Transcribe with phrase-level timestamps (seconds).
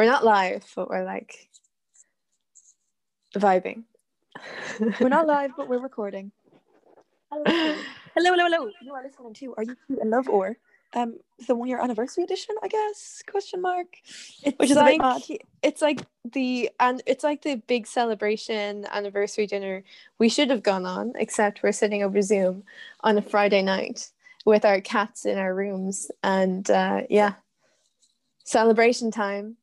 [0.00, 1.50] We're not live, but we're like
[3.36, 3.82] vibing.
[4.98, 6.32] We're not live, but we're recording.
[7.30, 7.84] Hello, hello,
[8.14, 8.48] hello.
[8.48, 8.70] hello.
[8.82, 10.56] You are listening to Are You Two in Love or
[10.94, 13.22] um the one year anniversary edition, I guess?
[13.30, 13.88] Question mark.
[14.42, 15.22] It's Which is a like, bit mad.
[15.62, 19.84] It's like the and it's like the big celebration anniversary dinner
[20.18, 22.64] we should have gone on, except we're sitting over Zoom
[23.02, 24.08] on a Friday night
[24.46, 27.34] with our cats in our rooms, and uh, yeah,
[28.44, 29.58] celebration time.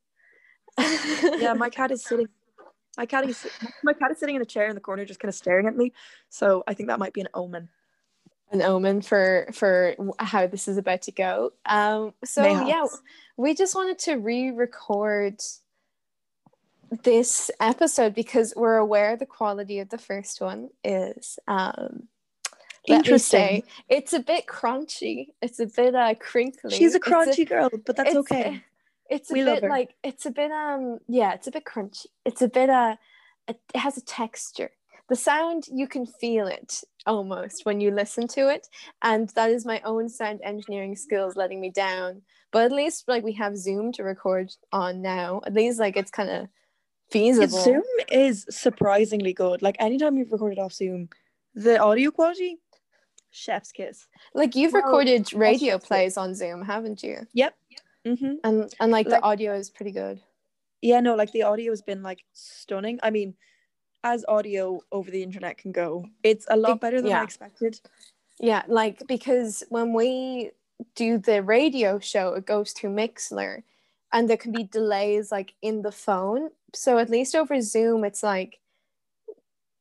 [1.40, 2.28] Yeah, my cat is sitting.
[2.96, 3.46] My cat is
[3.82, 5.76] my cat is sitting in a chair in the corner, just kind of staring at
[5.76, 5.92] me.
[6.30, 7.68] So I think that might be an omen.
[8.50, 11.52] an omen for for how this is about to go.
[11.66, 12.68] Um, so Mayhaps.
[12.68, 12.86] yeah,
[13.36, 15.40] we just wanted to re-record
[17.04, 22.08] this episode because we're aware the quality of the first one is um
[22.86, 23.38] Interesting.
[23.38, 27.96] say it's a bit crunchy it's a bit uh crinkly She's a crunchy girl, but
[27.96, 28.62] that's okay.
[29.08, 32.06] It's a We bit like it's a bit um yeah it's a bit crunchy.
[32.24, 32.96] It's a bit uh
[33.46, 34.70] it has a texture.
[35.08, 38.68] The sound you can feel it almost when you listen to it.
[39.02, 42.22] And that is my own sound engineering skills letting me down.
[42.52, 45.40] But at least like we have zoom to record on now.
[45.46, 46.48] At least like it's kind of
[47.10, 47.58] feasible.
[47.58, 49.62] Zoom is surprisingly good.
[49.62, 51.08] Like anytime you've recorded off Zoom,
[51.54, 52.58] the audio quality,
[53.30, 54.06] chef's kiss.
[54.34, 57.26] like you've recorded radio plays on zoom haven't you?
[57.32, 57.54] Yep.
[58.06, 58.34] Mm-hmm.
[58.44, 60.20] and and like, Like- the audio is pretty good
[60.80, 63.00] Yeah, no, like the audio has been like stunning.
[63.02, 63.34] I mean,
[64.04, 67.20] as audio over the internet can go, it's a lot better than yeah.
[67.20, 67.80] I expected.
[68.38, 70.52] Yeah, like because when we
[70.94, 73.64] do the radio show, it goes through Mixlr
[74.12, 76.50] and there can be delays like in the phone.
[76.74, 78.60] So at least over Zoom, it's like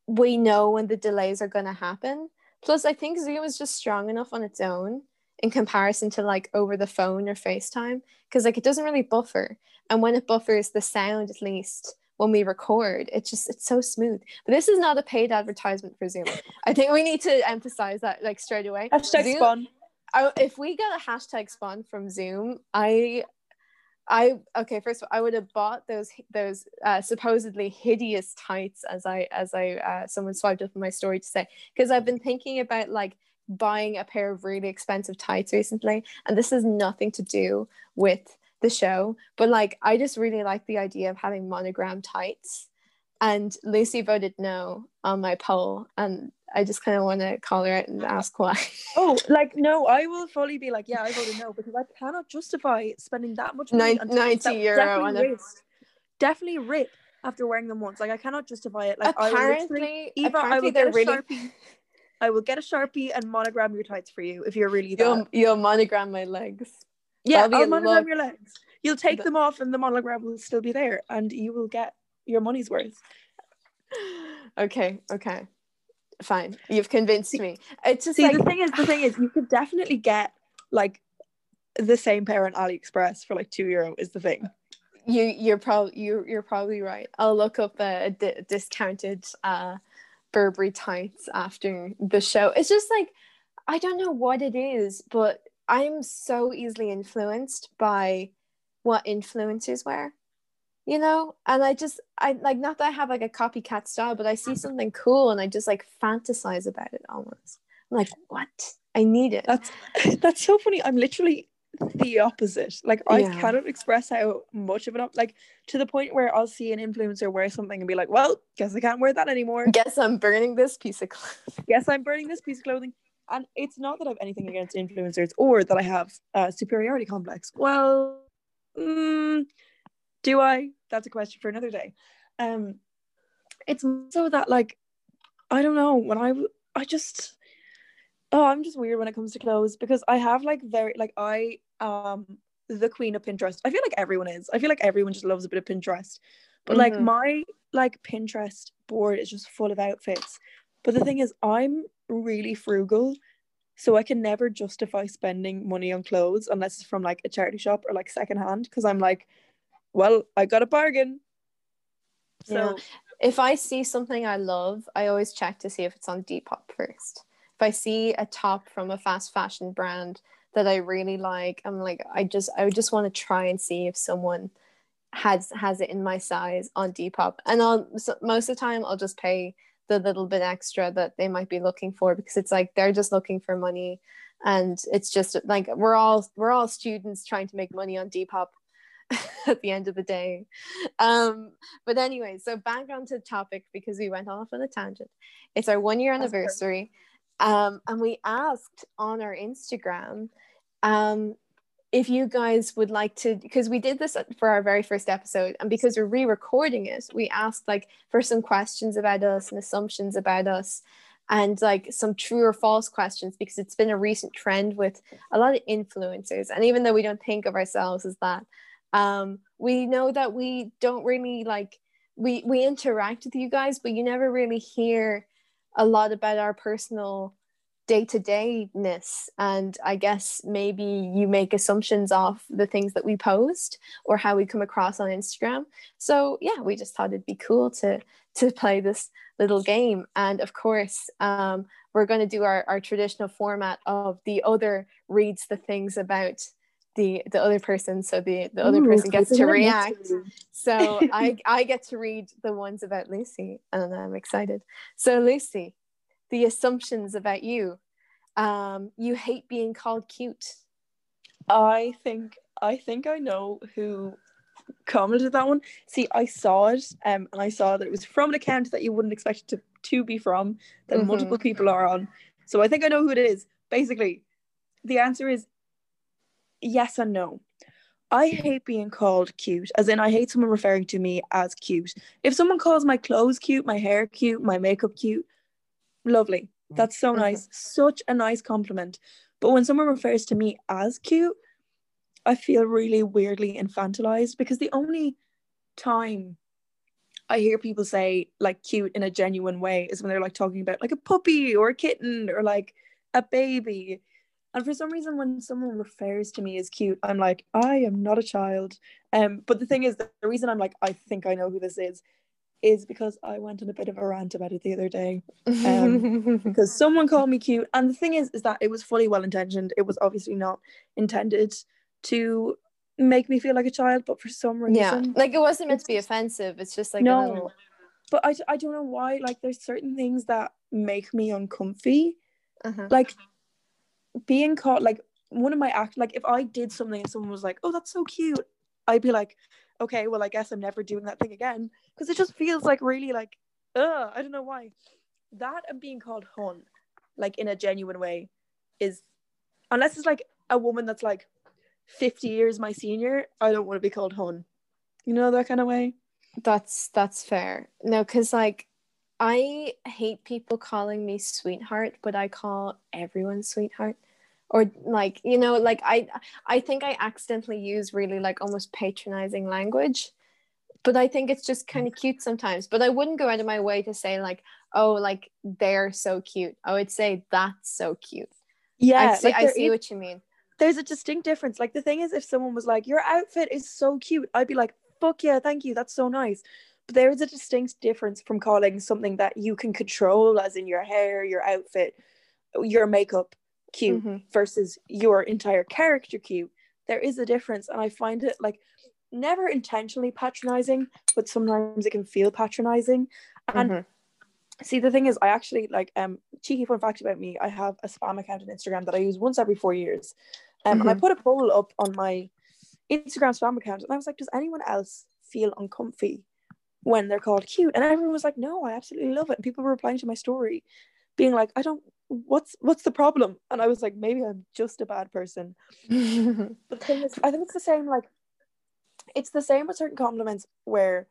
[0.07, 2.29] we know when the delays are going to happen.
[2.65, 5.03] Plus, I think Zoom is just strong enough on its own
[5.39, 9.57] in comparison to like over the phone or FaceTime because like it doesn't really buffer.
[9.89, 13.79] And when it buffers, the sound at least when we record, it's just it's so
[13.79, 14.21] smooth.
[14.45, 16.25] But this is not a paid advertisement for Zoom.
[16.65, 18.89] I think we need to emphasize that like straight away.
[18.91, 19.67] Hashtag Zoom- spawn.
[20.13, 23.25] I, if we get a hashtag spawn from Zoom, I,
[24.07, 24.79] I okay.
[24.79, 29.27] First of all, I would have bought those those uh, supposedly hideous tights as I
[29.31, 32.61] as I uh, someone swiped up in my story to say because I've been thinking
[32.61, 33.17] about like
[33.47, 38.37] buying a pair of really expensive tights recently, and this has nothing to do with
[38.61, 42.67] the show, but like I just really like the idea of having monogram tights.
[43.19, 47.63] And Lucy voted no on my poll, and I just kind of want to call
[47.65, 48.55] her out and ask why.
[48.95, 52.29] Oh, like no, I will fully be like, yeah, I voted no because I cannot
[52.29, 55.39] justify spending that much money Nin- on 90 tights that would euro on a- rip,
[56.19, 56.89] definitely rip
[57.23, 57.99] after wearing them once.
[57.99, 58.99] Like I cannot justify it.
[58.99, 61.51] Like I will literally, apparently, Eva, I apparently will they're really sharpie.
[62.19, 65.03] I will get a sharpie and monogram your tights for you if you're really that.
[65.05, 66.69] you'll, you'll monogram my legs.
[67.25, 68.07] yeah, I'll monogram look.
[68.07, 68.53] your legs.
[68.83, 71.67] You'll take The- them off, and the monogram will still be there, and you will
[71.67, 71.93] get
[72.25, 72.95] your money's worth.
[74.59, 75.45] Okay, okay,
[76.23, 76.57] fine.
[76.67, 77.57] You've convinced me.
[77.85, 80.31] It's just See, like the thing is, the thing is, you could definitely get
[80.71, 80.99] like
[81.77, 83.93] the same pair on AliExpress for like two euro.
[83.99, 84.49] Is the thing.
[85.05, 87.07] you you're probably you you're probably right.
[87.19, 89.75] I'll look up a, di- discounted uh
[90.31, 92.49] Burberry tights after the show.
[92.55, 93.09] It's just like
[93.67, 98.29] I don't know what it is, but I'm so easily influenced by
[98.83, 100.13] what influencers wear.
[100.85, 104.15] You know, and I just I like not that I have like a copycat style,
[104.15, 104.57] but I see mm.
[104.57, 107.59] something cool and I just like fantasize about it almost.
[107.91, 108.73] I'm like, what?
[108.95, 109.45] I need it.
[109.45, 109.71] That's
[110.21, 110.83] that's so funny.
[110.83, 111.49] I'm literally
[111.95, 112.75] the opposite.
[112.83, 113.31] Like I Yeah.
[113.41, 115.35] cannot express how much of an op- like
[115.67, 118.75] to the point where I'll see an influencer wear something and be like, "Well, guess
[118.75, 119.67] I can't wear that anymore.
[119.71, 121.65] Guess I'm burning this piece of clothing.
[121.67, 122.93] Guess I'm burning this piece of clothing."
[123.29, 127.05] And it's not that I have anything against influencers or that I have a superiority
[127.05, 127.51] complex.
[127.55, 128.21] Well,
[128.77, 129.45] mm,
[130.23, 130.69] do I?
[130.89, 131.93] That's a question for another day.
[132.39, 132.79] Um,
[133.67, 134.77] it's so that like
[135.51, 136.33] I don't know when I
[136.75, 137.35] I just
[138.31, 141.13] oh I'm just weird when it comes to clothes because I have like very like
[141.17, 142.37] I um
[142.69, 143.61] the queen of Pinterest.
[143.63, 144.49] I feel like everyone is.
[144.53, 146.19] I feel like everyone just loves a bit of Pinterest.
[146.65, 147.03] But like Mhm.
[147.03, 147.43] my
[147.73, 150.39] like Pinterest board is just full of outfits.
[150.83, 153.15] But the thing is I'm really frugal.
[153.75, 157.59] So I can never justify spending money on clothes unless it's from like a charity
[157.59, 159.27] shop or like secondhand because I'm like,
[159.93, 161.21] well, I got a bargain.
[162.45, 162.73] So Yeah.
[163.19, 166.71] If I see something I love, I always check to see if it's on Depop
[166.75, 167.23] first.
[167.55, 170.21] If I see a top from a fast fashion brand
[170.57, 173.61] that I really like, I'm like, I just I would just want to try and
[173.61, 174.49] see if someone
[175.13, 177.35] has has it in my size on Depop.
[177.45, 179.53] And I'll so most of the time I'll just pay
[179.87, 183.11] the little bit extra that they might be looking for because it's like they're just
[183.11, 184.01] looking for money
[184.43, 188.47] and it's just like we're all we're all students trying to make money on Depop
[189.47, 190.47] at the end of the day.
[190.97, 191.51] Um,
[191.85, 195.11] but anyway, so back onto the topic because we went off on a tangent.
[195.53, 196.89] It's our one year anniversary.
[197.39, 200.29] Um, and we asked on our Instagram
[200.83, 201.35] um,
[201.91, 205.55] if you guys would like to, because we did this for our very first episode,
[205.59, 209.59] and because we're re recording it, we asked like for some questions about us and
[209.59, 210.81] assumptions about us
[211.29, 215.01] and like some true or false questions because it's been a recent trend with
[215.31, 218.45] a lot of influencers and even though we don't think of ourselves as that
[218.93, 221.77] um, we know that we don't really like
[222.15, 225.25] we we interact with you guys but you never really hear
[225.75, 227.33] a lot about our personal
[227.87, 234.17] day-to-dayness and i guess maybe you make assumptions off the things that we post or
[234.17, 235.65] how we come across on instagram.
[235.97, 238.01] So yeah we just thought it'd be cool to
[238.35, 240.05] to play this little game.
[240.15, 244.87] And of course um, we're going to do our, our traditional format of the other
[245.07, 246.41] reads the things about
[246.95, 250.11] the the other person so the the other Ooh, person gets to react.
[250.51, 254.61] so i i get to read the ones about lucy and i'm excited.
[254.95, 255.75] So lucy
[256.29, 257.77] the assumptions about you
[258.35, 260.53] um you hate being called cute
[261.49, 264.13] i think i think i know who
[264.85, 268.29] commented that one see i saw it um and i saw that it was from
[268.29, 271.07] an account that you wouldn't expect it to, to be from that mm-hmm.
[271.07, 272.07] multiple people are on
[272.45, 274.21] so i think i know who it is basically
[274.83, 275.47] the answer is
[276.61, 277.41] yes and no.
[278.09, 281.93] I hate being called cute, as in I hate someone referring to me as cute.
[282.23, 285.25] If someone calls my clothes cute, my hair cute, my makeup cute,
[286.07, 286.49] lovely.
[286.69, 287.47] That's so nice.
[287.51, 288.99] Such a nice compliment.
[289.39, 291.35] But when someone refers to me as cute,
[292.25, 295.15] I feel really weirdly infantilized because the only
[295.77, 296.37] time
[297.29, 300.61] I hear people say like cute in a genuine way is when they're like talking
[300.61, 302.73] about like a puppy or a kitten or like
[303.13, 304.01] a baby.
[304.53, 308.01] And for some reason, when someone refers to me as cute, I'm like, I am
[308.01, 308.77] not a child.
[309.13, 311.77] Um, but the thing is, the reason I'm like, I think I know who this
[311.77, 312.01] is,
[312.61, 315.21] is because I went on a bit of a rant about it the other day.
[315.45, 319.07] Um, because someone called me cute, and the thing is, is that it was fully
[319.07, 319.73] well intentioned.
[319.77, 320.59] It was obviously not
[320.95, 321.53] intended
[322.03, 322.55] to
[322.97, 325.81] make me feel like a child, but for some reason, yeah, like it wasn't meant
[325.81, 326.59] to be offensive.
[326.59, 327.27] It's just like no.
[327.27, 327.51] Little...
[328.09, 329.19] But I, I don't know why.
[329.21, 332.15] Like, there's certain things that make me uncomfy.
[332.63, 332.87] Uh-huh.
[332.89, 333.13] Like
[334.25, 334.99] being caught like
[335.29, 337.91] one of my act like if I did something and someone was like, "Oh, that's
[337.91, 338.45] so cute,"
[338.87, 339.37] I'd be like,
[339.79, 342.81] "Okay, well, I guess I'm never doing that thing again," because it just feels like
[342.81, 343.37] really like,
[343.75, 344.71] ugh, I don't know why.
[345.33, 346.63] That and being called hun,
[347.17, 348.29] like in a genuine way,
[348.79, 349.03] is
[349.71, 351.27] unless it's like a woman that's like
[351.85, 354.45] 50 years my senior, I don't want to be called hun.
[355.05, 355.95] You know that kind of way.
[356.43, 357.69] That's that's fair.
[357.83, 358.67] No, because like
[359.19, 363.95] I hate people calling me sweetheart, but I call everyone sweetheart
[364.49, 366.07] or like you know like i
[366.45, 370.11] i think i accidentally use really like almost patronizing language
[370.83, 373.45] but i think it's just kind of cute sometimes but i wouldn't go out of
[373.45, 376.55] my way to say like oh like they're so cute.
[376.63, 378.29] I would say that's so cute.
[378.77, 380.21] Yeah i see, like I see what you mean.
[380.59, 383.69] there's a distinct difference like the thing is if someone was like your outfit is
[383.69, 386.43] so cute i'd be like fuck yeah thank you that's so nice.
[386.87, 390.67] But there is a distinct difference from calling something that you can control as in
[390.67, 391.95] your hair your outfit
[392.61, 393.35] your makeup
[393.73, 394.17] cute mm-hmm.
[394.31, 396.51] versus your entire character cute
[396.87, 398.59] there is a difference and i find it like
[399.11, 403.07] never intentionally patronizing but sometimes it can feel patronizing
[403.53, 404.63] and mm-hmm.
[404.63, 407.75] see the thing is i actually like um cheeky fun fact about me i have
[407.83, 410.13] a spam account on instagram that i use once every four years
[410.65, 410.81] um, mm-hmm.
[410.81, 410.99] and i mm-hmm.
[410.99, 412.29] put a poll up on my
[412.91, 416.23] instagram spam account and i was like does anyone else feel uncomfy
[416.83, 419.63] when they're called cute and everyone was like no i absolutely love it and people
[419.63, 420.63] were replying to my story
[421.17, 423.37] being like i don't what's what's the problem?
[423.51, 425.55] And i was like maybe i'm just a bad person.
[425.89, 428.05] But the thing is i think it's the same like
[429.15, 431.07] it's the same with certain compliments where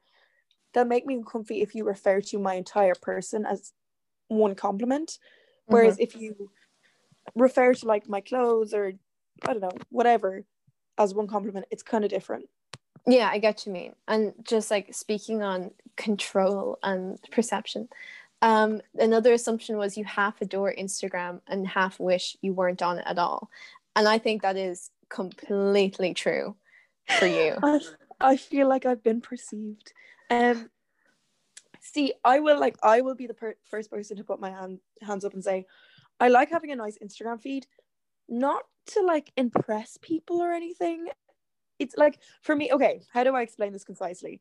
[0.72, 3.72] they'll make me comfy if you refer to my entire person as
[4.28, 5.18] one compliment.
[5.66, 6.02] Whereas mm-hmm.
[6.02, 6.50] if you
[7.34, 8.92] refer to like my clothes or
[9.46, 10.44] i don't know whatever
[10.96, 12.48] as one compliment it's kind of different.
[13.06, 13.92] Yeah i get you mean.
[14.08, 17.88] And just like speaking on control and perception
[18.42, 23.04] um, another assumption was you half adore Instagram and half wish you weren't on it
[23.06, 23.50] at all.
[23.94, 26.56] And I think that is completely true
[27.18, 27.54] for you.
[27.62, 27.80] I,
[28.20, 29.92] I feel like I've been perceived.
[30.30, 30.70] Um,
[31.80, 34.80] see, I will like I will be the per- first person to put my hand
[35.00, 35.66] hands up and say,
[36.20, 37.66] I like having a nice Instagram feed,
[38.28, 41.08] not to like impress people or anything.
[41.78, 44.40] It's like for me, okay, how do I explain this concisely?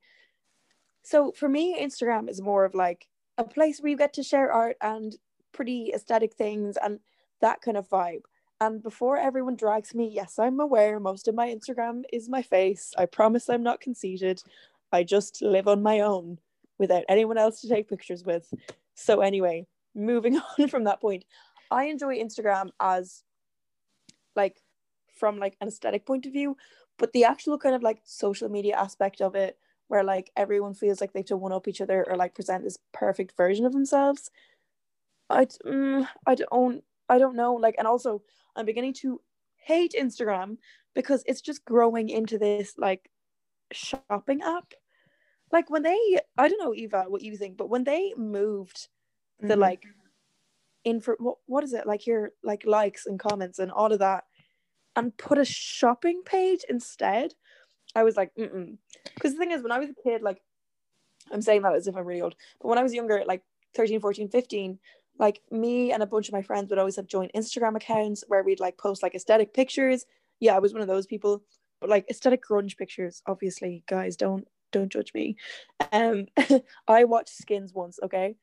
[1.03, 4.51] So for me, Instagram is more of like a place where you get to share
[4.51, 5.15] art and
[5.51, 6.99] pretty aesthetic things and
[7.41, 8.23] that kind of vibe.
[8.61, 12.93] And before everyone drags me, yes, I'm aware most of my Instagram is my face.
[12.97, 14.41] I promise I'm not conceited.
[14.91, 16.39] I just live on my own
[16.77, 18.53] without anyone else to take pictures with.
[18.93, 21.25] So, anyway, moving on from that point,
[21.69, 23.23] I enjoy Instagram as
[24.35, 24.61] like
[25.15, 26.55] from like an aesthetic point of view,
[26.97, 31.01] but the actual kind of like social media aspect of it, where like everyone feels
[31.01, 33.73] like they have to one up each other or like present this perfect version of
[33.73, 34.31] themselves.
[35.29, 38.21] I mm, I don't I don't know like and also
[38.55, 39.21] I'm beginning to
[39.57, 40.57] hate Instagram
[40.93, 43.09] because it's just growing into this like
[43.71, 44.73] shopping app.
[45.51, 48.87] Like when they, I don't know, Eva, what you think, but when they moved
[49.39, 49.61] the mm-hmm.
[49.61, 49.83] like
[50.83, 53.99] in for what what is it like your like likes and comments and all of
[53.99, 54.23] that,
[54.95, 57.33] and put a shopping page instead,
[57.95, 58.77] I was like, mm
[59.13, 60.41] because the thing is, when I was a kid, like
[61.31, 63.41] I'm saying that as if I'm really old, but when I was younger, like
[63.75, 64.79] 13, 14, 15,
[65.19, 68.43] like me and a bunch of my friends would always have joint Instagram accounts where
[68.43, 70.05] we'd like post like aesthetic pictures.
[70.39, 71.43] Yeah, I was one of those people.
[71.79, 75.37] But like aesthetic grunge pictures, obviously, guys, don't don't judge me.
[75.91, 76.25] Um
[76.87, 78.35] I watched skins once, okay?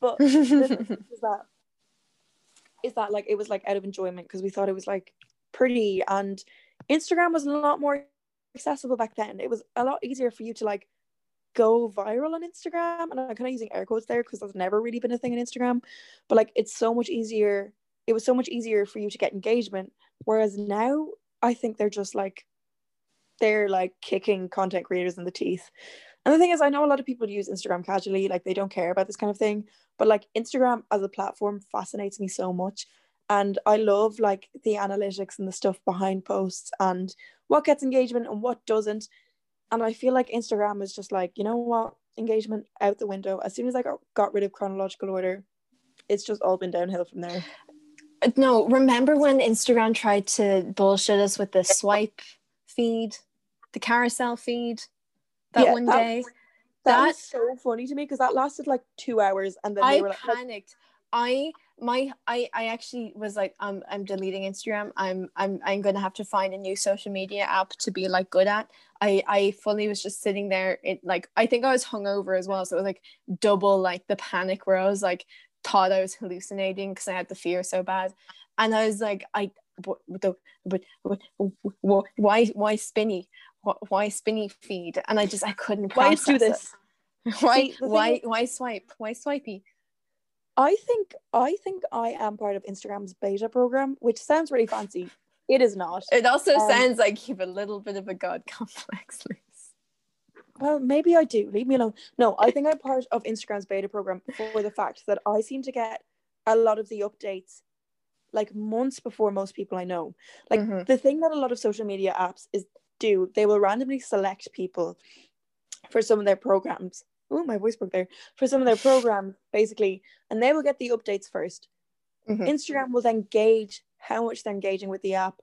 [0.00, 1.42] But is that
[2.82, 5.12] is that like it was like out of enjoyment because we thought it was like
[5.52, 6.42] pretty and
[6.90, 8.04] Instagram was a lot more
[8.54, 9.40] accessible back then.
[9.40, 10.86] It was a lot easier for you to like
[11.54, 13.10] go viral on Instagram.
[13.10, 15.32] And I'm kind of using air quotes there because that's never really been a thing
[15.32, 15.82] on Instagram.
[16.28, 17.72] But like it's so much easier.
[18.06, 19.92] It was so much easier for you to get engagement.
[20.24, 21.08] Whereas now
[21.42, 22.44] I think they're just like
[23.40, 25.70] they're like kicking content creators in the teeth.
[26.24, 28.54] And the thing is, I know a lot of people use Instagram casually, like they
[28.54, 29.64] don't care about this kind of thing.
[29.98, 32.86] But like Instagram as a platform fascinates me so much.
[33.30, 37.14] And I love like the analytics and the stuff behind posts and
[37.48, 39.08] what gets engagement and what doesn't
[39.74, 43.38] and I feel like Instagram is just like, you know what, engagement out the window.
[43.38, 45.42] As soon as I got, got rid of chronological order,
[46.08, 47.44] it's just all been downhill from there.
[48.36, 52.20] No, remember when Instagram tried to bullshit us with the swipe
[52.66, 53.16] feed,
[53.72, 54.80] the carousel feed
[55.52, 56.22] that yeah, one that, day?
[56.84, 59.84] That, that was so funny to me because that lasted like two hours and then
[59.84, 60.76] I were like, panicked.
[61.14, 64.90] I my I I actually was like um I'm deleting Instagram.
[64.96, 68.30] I'm I'm I'm gonna have to find a new social media app to be like
[68.30, 68.68] good at.
[69.00, 70.78] I I fully was just sitting there.
[70.82, 73.00] It like I think I was hungover as well, so it was like
[73.40, 75.24] double like the panic where I was like
[75.62, 78.12] thought I was hallucinating because I had the fear so bad,
[78.58, 80.34] and I was like I but the
[80.66, 81.20] but, but
[82.16, 83.28] why why spinny?
[83.88, 85.00] Why spinny feed?
[85.06, 86.74] And I just I couldn't why do this?
[87.40, 88.92] Why why why swipe?
[88.98, 89.62] Why swipey
[90.56, 95.10] I think I think I am part of Instagram's beta program, which sounds really fancy.
[95.48, 96.04] It is not.
[96.12, 99.38] It also um, sounds like you have a little bit of a god complex, Liz.
[100.60, 101.50] Well, maybe I do.
[101.52, 101.94] Leave me alone.
[102.16, 105.62] No, I think I'm part of Instagram's beta program for the fact that I seem
[105.62, 106.02] to get
[106.46, 107.62] a lot of the updates
[108.32, 110.14] like months before most people I know.
[110.50, 110.84] Like mm-hmm.
[110.84, 112.66] the thing that a lot of social media apps is
[113.00, 114.96] do, they will randomly select people
[115.90, 118.08] for some of their programs oh my voice broke there.
[118.36, 120.02] For some of their programs basically.
[120.30, 121.60] And they will get the updates 1st
[122.28, 122.42] mm-hmm.
[122.42, 125.40] instagram will then gauge how much they're engaging with the app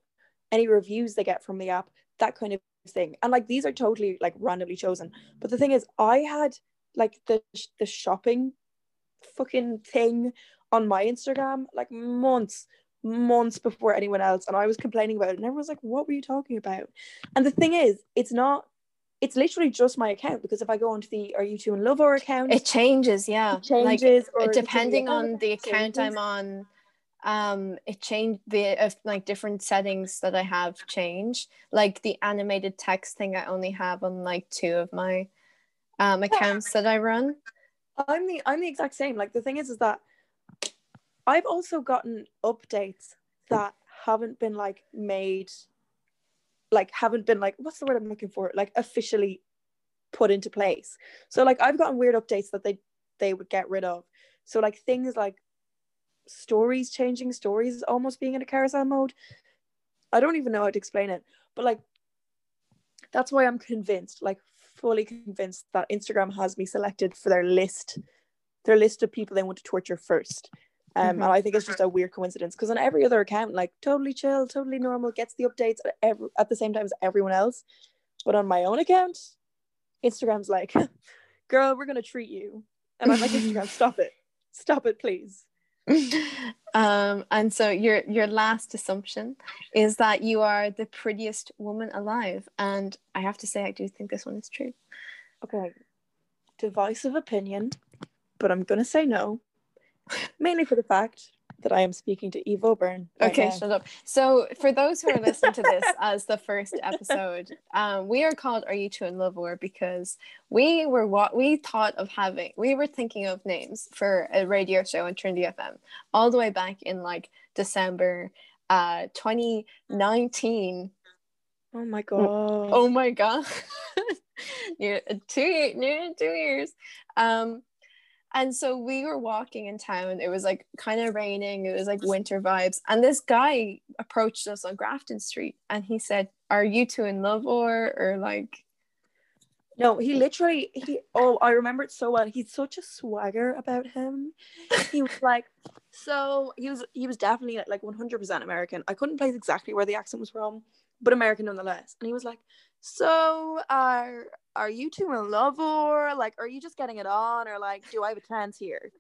[0.52, 1.90] any reviews they get from the app
[2.22, 3.16] that kind of thing.
[3.22, 5.12] And like these are totally like randomly chosen.
[5.40, 6.56] But the thing is i had
[6.96, 7.42] like the
[7.80, 8.54] the shopping
[9.38, 10.34] fucking thing
[10.72, 12.66] on my instagram like months
[13.04, 14.48] months before anyone else.
[14.48, 15.36] And i was complaining about it.
[15.36, 16.90] And everyone was like what were you talking about?
[17.36, 18.66] And the thing is it's not
[19.22, 21.84] it's literally just my account because if I go onto the Are You Two in
[21.84, 23.30] Love or account, it changes.
[23.30, 24.30] Yeah, it changes.
[24.36, 26.16] Like, depending on the account changes.
[26.16, 26.66] I'm on,
[27.24, 31.48] um, it changed the uh, like different settings that I have change.
[31.72, 35.28] Like the animated text thing, I only have on like two of my
[36.00, 37.36] um accounts that I run.
[38.08, 39.16] I'm the I'm the exact same.
[39.16, 40.00] Like the thing is, is that
[41.28, 43.16] I've also gotten updates
[43.50, 43.76] that
[44.06, 45.52] haven't been like made
[46.72, 49.42] like haven't been like what's the word I'm looking for like officially
[50.14, 50.98] put into place.
[51.30, 52.80] So like I've gotten weird updates that they
[53.20, 54.04] they would get rid of.
[54.46, 55.36] So like things like
[56.28, 59.14] stories changing stories almost being in a carousel mode.
[60.12, 61.24] I don't even know how to explain it,
[61.56, 61.80] but like
[63.12, 64.38] that's why I'm convinced, like
[64.76, 68.00] fully convinced that Instagram has me selected for their list,
[68.66, 70.50] their list of people they want to torture first.
[70.96, 71.24] Um, mm-hmm.
[71.24, 74.14] and I think it's just a weird coincidence because on every other account, like totally
[74.14, 77.64] chill, totally normal, gets the updates at, every, at the same time as everyone else.
[78.26, 79.18] But on my own account,
[80.04, 80.74] Instagram's like,
[81.48, 82.64] girl, we're gonna treat you.
[83.00, 84.12] And I'm like, Instagram, stop it.
[84.52, 85.46] Stop it, please.
[86.74, 89.36] um, and so your your last assumption
[89.74, 92.48] is that you are the prettiest woman alive.
[92.60, 94.74] And I have to say I do think this one is true.
[95.44, 95.72] Okay.
[96.60, 97.72] Divisive opinion,
[98.40, 99.40] but I'm gonna say no
[100.40, 101.32] mainly for the fact
[101.64, 103.10] that I am speaking to Eve O'Byrne.
[103.20, 103.52] right Okay, now.
[103.52, 103.86] shut up.
[104.04, 108.32] So, for those who are listening to this as the first episode, um, we are
[108.32, 110.18] called "Are You Two in Love Or?" because
[110.50, 112.54] we were what we thought of having.
[112.58, 115.78] We were thinking of names for a radio show on Trinity FM
[116.14, 118.32] all the way back in like December,
[118.70, 120.92] uh, 2019.
[121.74, 122.28] Oh my god.
[122.30, 123.46] Oh my god,
[124.80, 126.72] near two near two years.
[127.16, 127.62] Um,
[128.34, 130.22] and so we were walking in town.
[130.22, 131.66] It was like kind of raining.
[131.66, 132.80] It was like winter vibes.
[132.88, 137.22] And this guy approached us on Grafton Street, and he said, "Are you two in
[137.22, 138.64] love or or like?"
[139.78, 142.28] No, he literally he oh I remember it so well.
[142.28, 144.34] He's such a swagger about him.
[144.92, 145.46] He was like
[145.92, 148.84] so he was he was definitely like 100% American.
[148.88, 150.62] I couldn't place exactly where the accent was from,
[151.02, 151.96] but American nonetheless.
[152.00, 152.40] And he was like,
[152.82, 157.48] "So are are you two in love or like are you just getting it on
[157.48, 158.92] or like do I have a chance here?"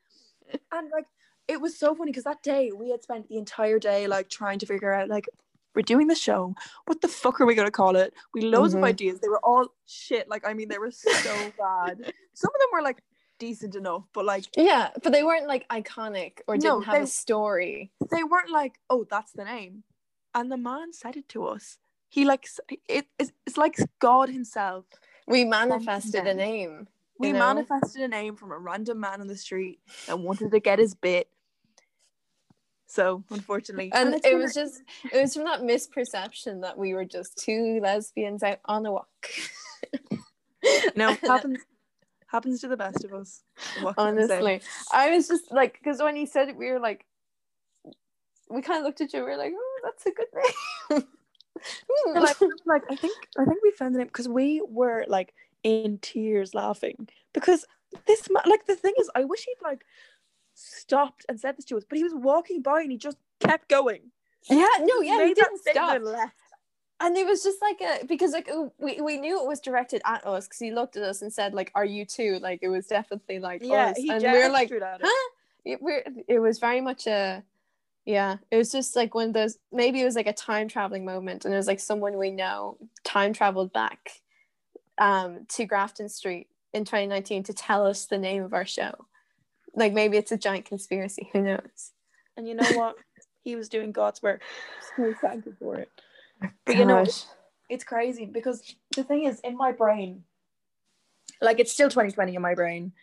[0.71, 1.05] And like
[1.47, 4.59] it was so funny because that day we had spent the entire day like trying
[4.59, 5.27] to figure out like
[5.75, 6.53] we're doing the show.
[6.85, 8.13] What the fuck are we gonna call it?
[8.33, 8.79] We loads Mhm.
[8.79, 9.19] of ideas.
[9.19, 10.29] They were all shit.
[10.29, 12.13] Like I mean, they were so bad.
[12.33, 13.01] Some of them were like
[13.39, 17.01] decent enough, but like Yeah, but they weren't like iconic or No, didn't have they-
[17.03, 17.91] a story.
[18.11, 19.83] they weren't like, oh, that's the name.
[20.35, 21.77] And the man said it to us.
[22.11, 24.83] He likes it, it's, it's like God himself.
[25.27, 26.89] We manifested a name.
[27.17, 27.39] We know?
[27.39, 30.93] manifested a name from a random man on the street and wanted to get his
[30.93, 31.29] bit.
[32.85, 34.81] So unfortunately, and it's it was just
[35.13, 39.29] it was from that misperception that we were just two lesbians out on a walk.
[40.97, 41.59] no, happens
[42.27, 43.43] happens to the best of us.
[43.81, 44.37] What can I say?
[44.37, 47.05] honestly i was just like because when he said it we were like
[48.49, 49.23] we kind of looked at you.
[49.23, 50.27] we were like oh that's a good
[50.91, 51.07] name
[51.89, 55.33] Hmm, like, like I think I think we found the name because we were like
[55.63, 57.65] in tears laughing because
[58.07, 59.85] this like the thing is I wish he'd like
[60.53, 63.69] stopped and said this to us, but he was walking by and he just kept
[63.69, 64.11] going.
[64.49, 66.31] yeah no yeah he that didn't stop and
[67.01, 70.25] and it was just like a because like we, we knew it was directed at
[70.25, 72.87] us because he looked at us and said like are you too like it was
[72.87, 75.07] definitely like Yeah, us he and we were like gestured at it.
[75.07, 75.29] huh?
[75.65, 77.43] it, we're, it was very much a
[78.11, 81.05] yeah it was just like one of those maybe it was like a time traveling
[81.05, 84.21] moment and it was like someone we know time traveled back
[84.97, 88.91] um to grafton street in 2019 to tell us the name of our show
[89.75, 91.93] like maybe it's a giant conspiracy who knows
[92.37, 92.95] And you know what?
[93.43, 94.41] he was doing God's work.
[94.97, 95.89] So thankful for it.
[96.65, 97.05] But you know,
[97.69, 100.23] it's crazy because the thing is in my brain,
[101.41, 102.93] like it's still 2020 in my brain.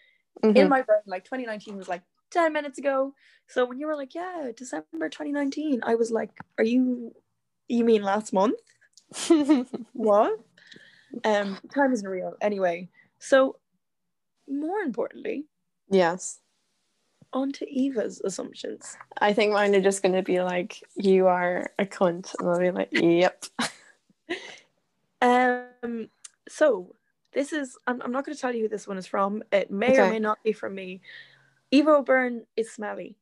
[0.45, 0.57] Mhm.
[0.57, 3.15] in my brain, like 2019 was like 10 minutes ago.
[3.47, 7.15] So when you were like, yeah, December 2019, I was like, are you,
[7.69, 8.59] you mean last month?
[9.93, 10.39] What?
[11.25, 12.35] Um, time isn't real.
[12.41, 12.89] Anyway,
[13.19, 13.57] so
[14.49, 15.47] more importantly,
[15.91, 16.41] yes
[17.35, 18.97] on to Eva's assumptions.
[19.21, 22.71] i think mine are just gonna be like you are a cunt and i'll be
[22.71, 23.45] like yep
[25.21, 26.09] Um,
[26.49, 26.95] so
[27.33, 29.43] this is, I'm, I'm not going to tell you who this one is from.
[29.53, 31.01] It may or may not be from me.
[31.71, 33.17] Eva O'Byrne is smelly.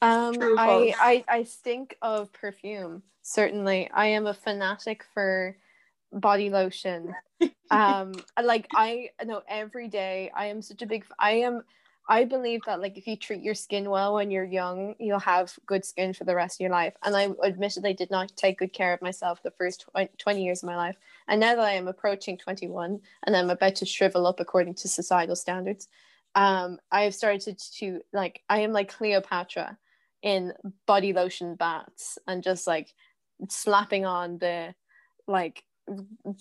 [0.00, 0.96] Um, True I, false?
[1.00, 3.02] I I stink of perfume.
[3.22, 5.56] Certainly, I am a fanatic for
[6.12, 7.14] body lotion.
[7.70, 8.12] um,
[8.42, 10.30] like I know every day.
[10.34, 11.04] I am such a big.
[11.18, 11.62] I am.
[12.08, 15.56] I believe that like if you treat your skin well when you're young, you'll have
[15.66, 16.94] good skin for the rest of your life.
[17.04, 20.64] And I admittedly did not take good care of myself the first tw- 20 years
[20.64, 20.96] of my life.
[21.28, 24.88] And now that I am approaching 21 and I'm about to shrivel up according to
[24.88, 25.86] societal standards,
[26.34, 29.78] um, I have started to, like I am like Cleopatra
[30.22, 30.52] in
[30.86, 32.92] body lotion baths and just like
[33.48, 34.74] slapping on the
[35.26, 35.64] like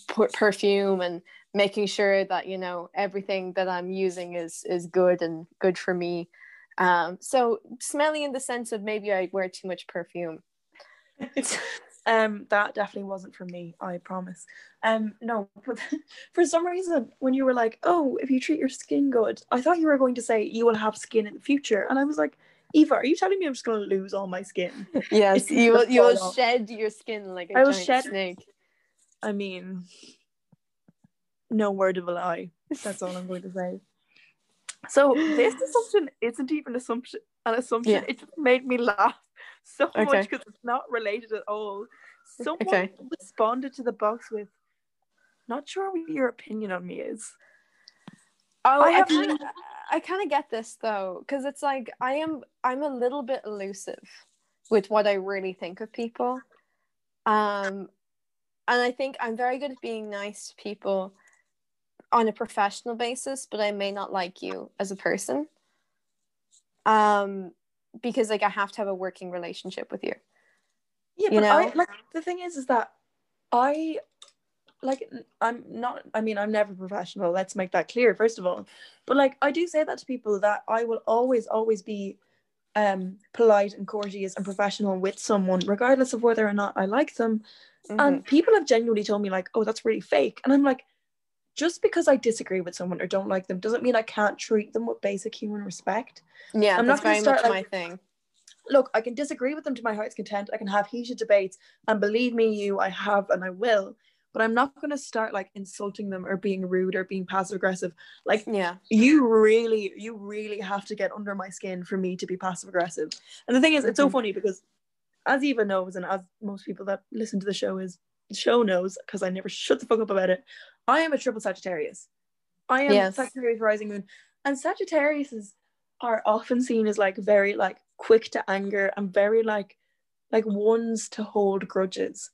[0.08, 1.22] per- perfume and
[1.54, 5.94] making sure that you know everything that I'm using is is good and good for
[5.94, 6.30] me.
[6.78, 10.40] Um, so smelly in the sense of maybe I wear too much perfume.
[12.08, 14.46] um that definitely wasn't for me i promise.
[14.84, 15.78] Um no but
[16.34, 19.62] for some reason when you were like oh if you treat your skin good i
[19.62, 22.04] thought you were going to say you will have skin in the future and i
[22.04, 22.38] was like
[22.74, 24.88] eva are you telling me i'm just going to lose all my skin?
[25.12, 26.34] Yes, you will you will off.
[26.36, 28.44] shed your skin like a I will shed- snake.
[29.22, 29.84] i mean
[31.50, 32.50] no word of a lie.
[32.84, 33.82] That's all i'm going to say.
[34.90, 37.94] So this assumption isn't even assumption an assumption.
[37.94, 38.04] Yeah.
[38.08, 39.16] it just made me laugh
[39.64, 40.04] so Okay.
[40.06, 41.86] much because it's not related at all
[42.24, 42.92] someone Okay.
[43.20, 44.48] responded to the box with
[45.48, 47.32] not sure what your opinion on me is
[48.64, 49.38] Oh, I I have kind of,
[49.92, 53.42] I kind of get this though, because it's like I am, I'm a little bit
[53.46, 54.00] elusive
[54.70, 56.40] with what I really think of people,
[57.26, 57.90] um,
[58.68, 61.14] and I think I'm very good at being nice to people
[62.12, 65.48] on a professional basis, but I may not like you as a person.
[66.86, 67.52] Um,
[68.02, 70.14] because like I have to have a working relationship with you.
[71.18, 71.72] Yeah, You but I know?
[71.76, 72.94] like the thing is is that
[73.52, 74.00] I
[74.82, 75.10] like
[75.42, 78.66] I'm not I mean I'm never professional, let's make that clear first of all.
[79.06, 82.18] But like I do say that to people that I will always always be
[82.76, 87.16] um polite and courteous and professional with someone regardless of whether or not I like
[87.16, 87.44] them.
[87.90, 88.00] Mhm.
[88.00, 90.86] And people have genuinely told me like, "Oh, that's really fake." And I'm like
[91.62, 94.74] just because I disagree with someone or don't like them doesn't mean I can't treat
[94.74, 96.24] them with basic human respect.
[96.56, 98.00] yeah, I'm that's not gonna start, like- my thing.
[98.70, 100.50] look, I can disagree with them to my heart's content.
[100.52, 103.96] I can have heated debates, and believe me, you, I have and I will.
[104.34, 107.58] But I'm not going to start like insulting them or being rude or being passive
[107.58, 107.92] aggressive.
[108.26, 108.76] Like Yeah.
[108.90, 112.70] you really, you really have to get under my skin for me to be passive
[112.70, 113.10] aggressive.
[113.48, 114.12] And the thing is, it's so Mhm.
[114.14, 114.64] funny because,
[115.26, 118.00] as Eva knows, and as most people that listen to the show is
[118.32, 120.46] show knows, because I never shut the fuck up about it.
[120.88, 122.08] I am a triple Sagittarius.
[122.70, 123.16] I am Yes.
[123.16, 124.06] Sagittarius rising moon,
[124.46, 125.54] and Sagittariuses
[126.02, 129.78] are often seen as like very like quick to anger and very like
[130.32, 132.32] like ones to hold grudges.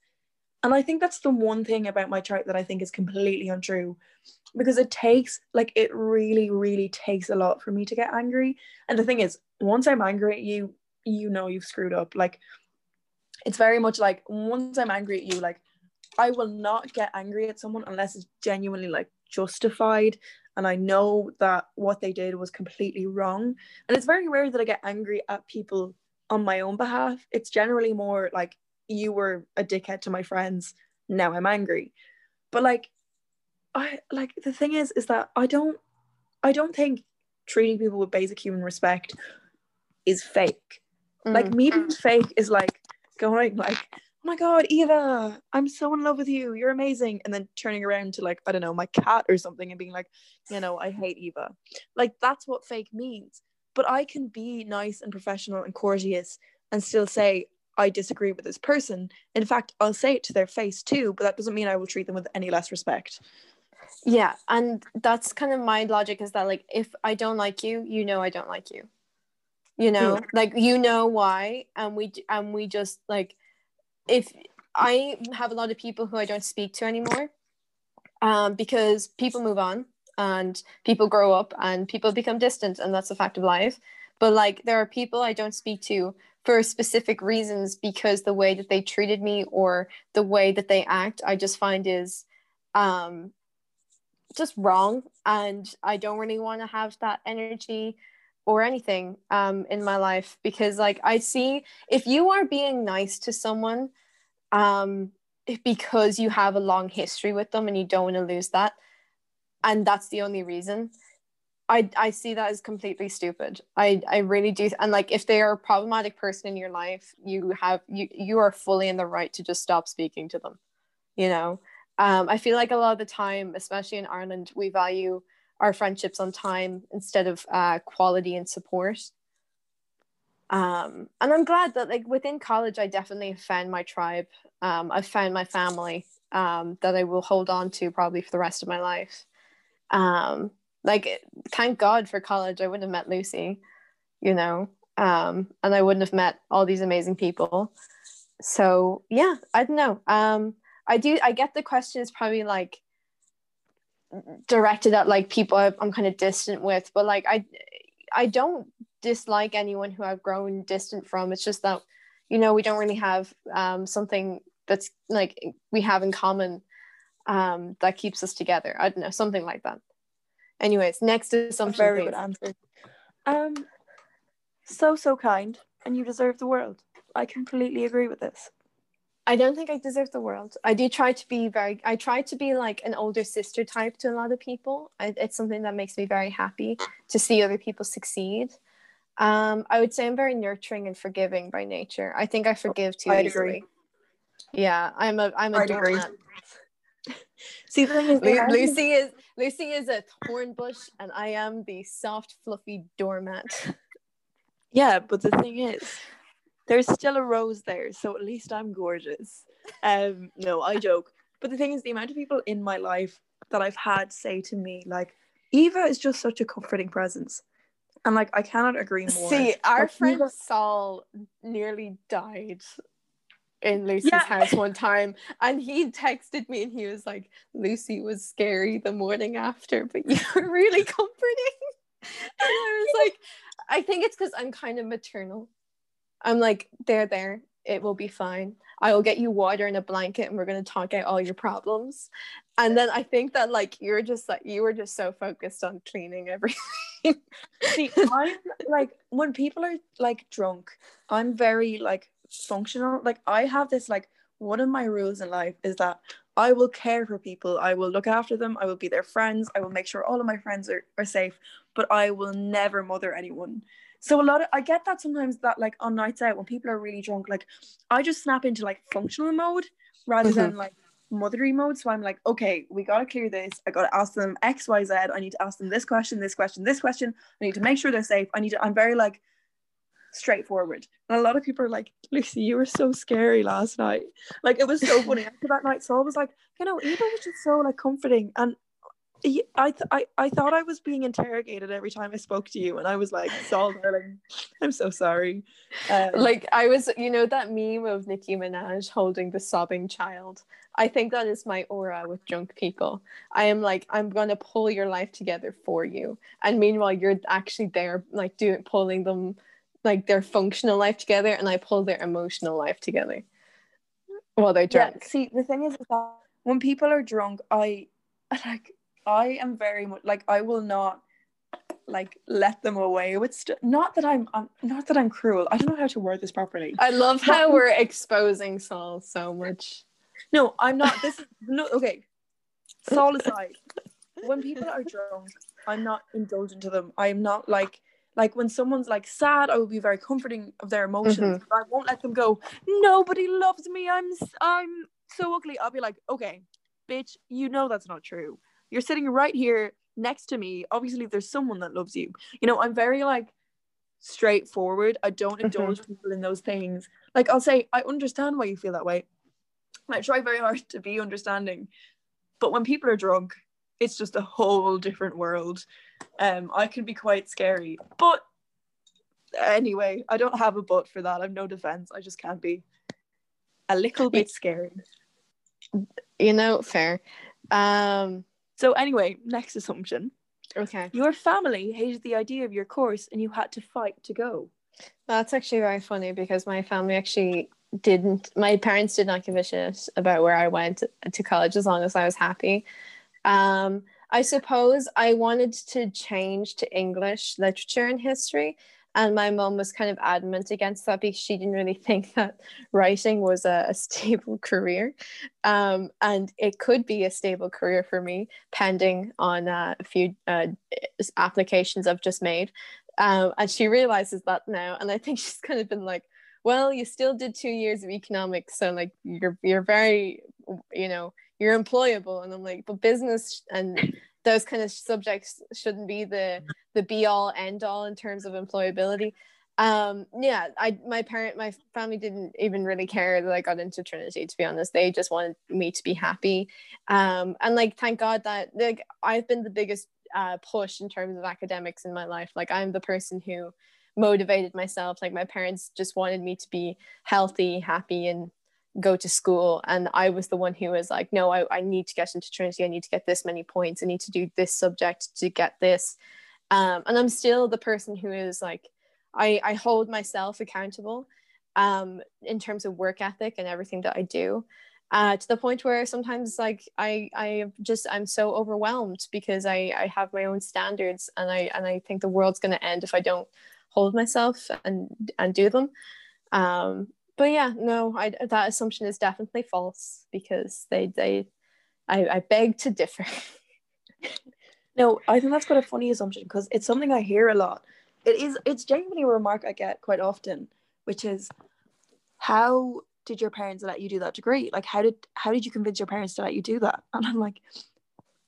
[0.63, 3.49] And I think that's the one thing about my chart that I think is completely
[3.49, 3.97] untrue
[4.55, 8.57] because it takes like it really really takes a lot for me to get angry.
[8.88, 10.73] And the thing is, once I'm angry at you,
[11.05, 12.15] you know you've screwed up.
[12.15, 12.39] Like
[13.45, 15.62] it's very much like once I'm angry at you, like
[16.17, 20.17] I will not get angry at someone unless it's genuinely like justified
[20.58, 23.53] and I know that what they did was completely wrong.
[23.88, 25.93] And it's very rare that I get angry at people
[26.32, 27.25] on my own behalf.
[27.32, 30.73] It's generally more like you were a dickhead to my friends.
[31.08, 31.93] Now I'm angry.
[32.51, 32.89] But like
[33.75, 35.77] I like the thing is is that I don't
[36.41, 37.03] I don't think
[37.45, 39.15] treating people with basic human respect
[40.08, 40.82] is fake.
[41.25, 41.56] Like Mhm.
[41.56, 42.82] me being fake is like
[43.19, 43.89] going like,
[44.27, 46.53] my god, Eva, I'm so in love with you.
[46.53, 47.21] You're amazing.
[47.23, 49.93] And then turning around to like, I don't know, my cat or something and being
[49.93, 50.07] like,
[50.51, 51.55] you know, I hate Eva.
[51.95, 53.41] Like that's what fake means.
[53.73, 56.39] But I can be nice and professional and courteous
[56.73, 57.45] and still say,
[57.77, 59.09] I disagree with this person.
[59.33, 61.87] In fact, I'll say it to their face too, but that doesn't mean I will
[61.87, 63.21] treat them with any less respect.
[64.05, 67.85] Yeah, and that's kind of my logic is that like if I don't like you,
[67.87, 68.89] you know I don't like you.
[69.77, 70.23] You know, hmm.
[70.33, 73.35] like you know why, and we and we just like
[74.07, 74.31] if
[74.75, 77.29] I have a lot of people who I don't speak to anymore,
[78.21, 79.85] um, because people move on
[80.17, 83.79] and people grow up and people become distant, and that's a fact of life.
[84.19, 88.55] But like there are people I don't speak to for specific reasons because the way
[88.55, 92.25] that they treated me or the way that they act, I just find is
[92.73, 93.31] um
[94.35, 97.97] just wrong and i don't really want to have that energy
[98.47, 103.19] or anything um in my life because like i see if you are being nice
[103.19, 103.89] to someone
[104.51, 105.12] um
[105.63, 108.73] because you have a long history with them and you don't want to lose that
[109.63, 110.89] and that's the only reason
[111.69, 113.62] i i see that as completely stupid.
[113.75, 117.13] I i really do and like if they are a problematic person in your life
[117.23, 120.57] you have you you are fully in the right to just stop speaking to them
[121.17, 121.60] you know?
[121.97, 125.21] Um, I feel like a lot of the time, especially in Ireland, we value
[125.59, 128.99] our friendships on time instead of uh, quality and support.
[130.49, 134.27] Um, and I'm glad that, like, within college, I definitely found my tribe.
[134.61, 138.39] Um, I've found my family um, that I will hold on to probably for the
[138.39, 139.25] rest of my life.
[139.91, 140.51] Um,
[140.83, 142.61] like, thank God for college.
[142.61, 143.59] I wouldn't have met Lucy,
[144.21, 147.73] you know, um, and I wouldn't have met all these amazing people.
[148.41, 149.99] So, yeah, I don't know.
[150.07, 150.53] Um,
[150.87, 151.19] I do.
[151.21, 152.79] I get the question is probably like
[154.47, 157.45] directed at like people I'm kind of distant with, but like I,
[158.15, 158.67] I don't
[159.01, 161.31] dislike anyone who I've grown distant from.
[161.31, 161.81] It's just that,
[162.29, 165.37] you know, we don't really have um, something that's like
[165.71, 166.61] we have in common
[167.25, 168.75] um, that keeps us together.
[168.79, 169.79] I don't know, something like that.
[170.59, 171.77] Anyways, next assumption.
[171.77, 172.05] very please.
[172.05, 172.53] good answer.
[173.25, 173.53] Um,
[174.65, 176.81] so so kind, and you deserve the world.
[177.15, 178.49] I completely agree with this.
[179.27, 180.55] I don't think I deserve the world.
[180.63, 183.97] I do try to be very, I try to be like an older sister type
[183.97, 184.89] to a lot of people.
[185.01, 186.77] I, it's something that makes me very happy
[187.09, 188.53] to see other people succeed.
[189.17, 192.13] Um, I would say I'm very nurturing and forgiving by nature.
[192.15, 193.49] I think I forgive too I'd easily.
[193.49, 193.63] agree.
[194.53, 196.11] Yeah, I'm a I'm a doormat.
[197.69, 201.65] See, the thing is, yeah, Lucy is Lucy is a thorn bush, and I am
[201.65, 203.73] the soft, fluffy doormat.
[204.73, 205.81] Yeah, but the thing is,
[206.67, 209.45] there's still a rose there, so at least I'm gorgeous.
[209.84, 211.12] Um, no, I joke.
[211.39, 213.19] But the thing is, the amount of people in my life
[213.51, 215.15] that I've had say to me, like,
[215.51, 217.41] Eva is just such a comforting presence.
[218.06, 219.30] And like I cannot agree more.
[219.30, 221.06] See, our Like, friend Eva- Saul
[221.43, 222.62] nearly died
[223.62, 224.19] in Lucy's Yeah.
[224.19, 228.93] house one time, and he texted me and he was like, "Lucy was scary the
[228.93, 231.58] morning after, but you were really comforting."
[232.39, 233.19] And I was like,
[233.69, 235.49] I think it's because I'm kind of maternal.
[236.23, 238.56] I'm like, there, there, it will be fine.
[238.80, 241.34] I will get you water and a blanket and we're to talk out all your
[241.34, 242.10] problems.
[242.58, 245.82] And then I think that like you're just like, you were just so focused on
[245.89, 246.62] cleaning everything.
[247.63, 248.36] See, I'm
[248.67, 250.71] like, when people are like drunk,
[251.10, 253.01] I'm very like functional.
[253.03, 255.99] Like, I have this like, one of my rules in life is that
[256.36, 257.58] I will care for people.
[257.60, 258.58] I will look after them.
[258.62, 259.49] I will be their friends.
[259.56, 261.39] I will make sure all of my friends are, are safe,
[261.75, 263.63] but I will never mother anyone.
[264.07, 266.71] So a lot of I get that sometimes that like on nights out when people
[266.71, 267.45] are really drunk, like
[267.91, 269.65] I just snap into like functional mode
[270.05, 270.39] rather mm-hmm.
[270.39, 270.73] than like
[271.11, 271.77] mothery mode.
[271.77, 273.51] So I'm like, okay, we gotta clear this.
[273.67, 274.93] I gotta ask them X, Y, Z.
[275.13, 277.13] I need to ask them this question, this question, this question.
[277.41, 278.29] I need to make sure they're safe.
[278.33, 278.63] I need to.
[278.63, 279.19] I'm very like
[280.13, 280.87] straightforward.
[281.09, 284.03] And a lot of people are like, Lucy, you were so scary last night.
[284.41, 285.83] Like it was so funny after that night.
[285.83, 288.31] So I was like, you know, Eva was just so like comforting.
[288.37, 288.55] And
[289.23, 292.77] I, th- I I thought I was being interrogated every time I spoke to you,
[292.77, 294.19] and I was like, "Saul, darling,
[294.62, 295.43] I'm so sorry."
[295.89, 300.43] Um, like I was, you know, that meme of Nicki Minaj holding the sobbing child.
[300.75, 303.01] I think that is my aura with drunk people.
[303.32, 307.67] I am like, I'm gonna pull your life together for you, and meanwhile, you're actually
[307.67, 309.36] there, like doing pulling them
[309.84, 313.23] like their functional life together and I pull their emotional life together
[314.36, 314.97] while they're drunk.
[315.01, 317.88] Yeah, see, the thing is, is that when people are drunk, I
[318.45, 318.71] like
[319.07, 321.01] I am very much like I will not
[321.87, 325.47] like let them away with st- not that I'm, I'm not that I'm cruel.
[325.49, 326.75] I don't know how to word this properly.
[326.77, 329.85] I love how we're exposing Saul so much.
[330.33, 331.01] No, I'm not.
[331.01, 332.03] This is no okay.
[332.89, 333.55] Saul aside,
[334.25, 335.29] when people are drunk,
[335.67, 336.91] I'm not indulgent to them.
[336.97, 337.79] I'm not like
[338.17, 341.53] like when someone's like sad i will be very comforting of their emotions mm-hmm.
[341.53, 344.09] i won't let them go nobody loves me i'm
[344.41, 346.41] i'm so ugly i'll be like okay
[346.89, 348.39] bitch you know that's not true
[348.69, 352.62] you're sitting right here next to me obviously there's someone that loves you you know
[352.62, 353.34] i'm very like
[353.99, 355.45] straightforward i don't mm-hmm.
[355.45, 355.93] indulge mm-hmm.
[355.93, 359.03] people in those things like i'll say i understand why you feel that way
[359.91, 361.67] i try very hard to be understanding
[362.39, 363.34] but when people are drunk
[363.80, 365.65] it's just a whole different world.
[366.19, 368.21] Um, I can be quite scary, but
[369.38, 371.21] anyway, I don't have a but for that.
[371.21, 371.89] I've no defense.
[371.93, 372.63] I just can't be
[373.69, 374.71] a little bit scary.
[376.19, 377.01] You know, fair.
[377.51, 378.23] Um,
[378.57, 380.11] so anyway, next assumption.
[380.55, 380.89] Okay.
[380.91, 384.49] Your family hated the idea of your course, and you had to fight to go.
[385.07, 387.49] That's actually very funny because my family actually
[387.81, 388.29] didn't.
[388.35, 391.83] My parents did not give a shit about where I went to college as long
[391.83, 392.65] as I was happy.
[393.25, 398.57] Um, I suppose I wanted to change to English literature and history.
[398.97, 402.39] And my mom was kind of adamant against that because she didn't really think that
[402.71, 404.93] writing was a, a stable career.
[405.43, 410.15] Um, and it could be a stable career for me, pending on uh, a few
[410.25, 410.47] uh,
[411.15, 412.51] applications I've just made.
[412.97, 414.77] Um, and she realizes that now.
[414.81, 416.03] And I think she's kind of been like,
[416.43, 418.57] well, you still did two years of economics.
[418.57, 420.23] So, like, you're, you're very,
[420.73, 423.95] you know, you're employable and i'm like but business and
[424.27, 426.43] those kind of subjects shouldn't be the
[426.75, 429.13] the be all end all in terms of employability.
[429.57, 433.81] Um yeah i my parent my family didn't even really care that i got into
[433.83, 434.73] trinity to be honest.
[434.73, 436.49] They just wanted me to be happy.
[436.89, 441.17] Um and like thank god that like i've been the biggest uh, push in terms
[441.17, 442.31] of academics in my life.
[442.35, 443.51] Like i'm the person who
[443.95, 444.99] motivated myself.
[445.01, 448.29] Like my parents just wanted me to be healthy happy and
[448.79, 451.87] go to school and i was the one who was like no I, I need
[451.87, 452.63] to get into trinity.
[452.63, 453.81] I need to get this many points.
[453.81, 455.97] I need to do this subject to get this.
[456.51, 458.67] Um, and i'm still the person who is like
[459.13, 461.07] i, I hold myself accountable
[461.55, 464.45] um, in terms of work ethic and everything that i do
[464.91, 469.73] uh, to the point where sometimes like I I just I'm so overwhelmed because I
[469.77, 472.83] I have my own standards and I and I think the world's going to end
[472.83, 473.27] if I don't
[473.69, 475.71] hold myself and and do them.
[476.31, 476.87] Um
[477.17, 481.27] but yeah, no, I, that assumption is definitely false because they they
[481.88, 483.06] I, I beg to differ.
[484.77, 487.63] no, I think that's quite a funny assumption because it's something I hear a lot.
[488.06, 490.47] It is it's genuinely a remark I get quite often,
[490.86, 491.27] which is
[492.19, 494.51] how did your parents let you do that degree?
[494.53, 496.84] Like how did how did you convince your parents to let you do that?
[496.93, 497.41] And I'm like,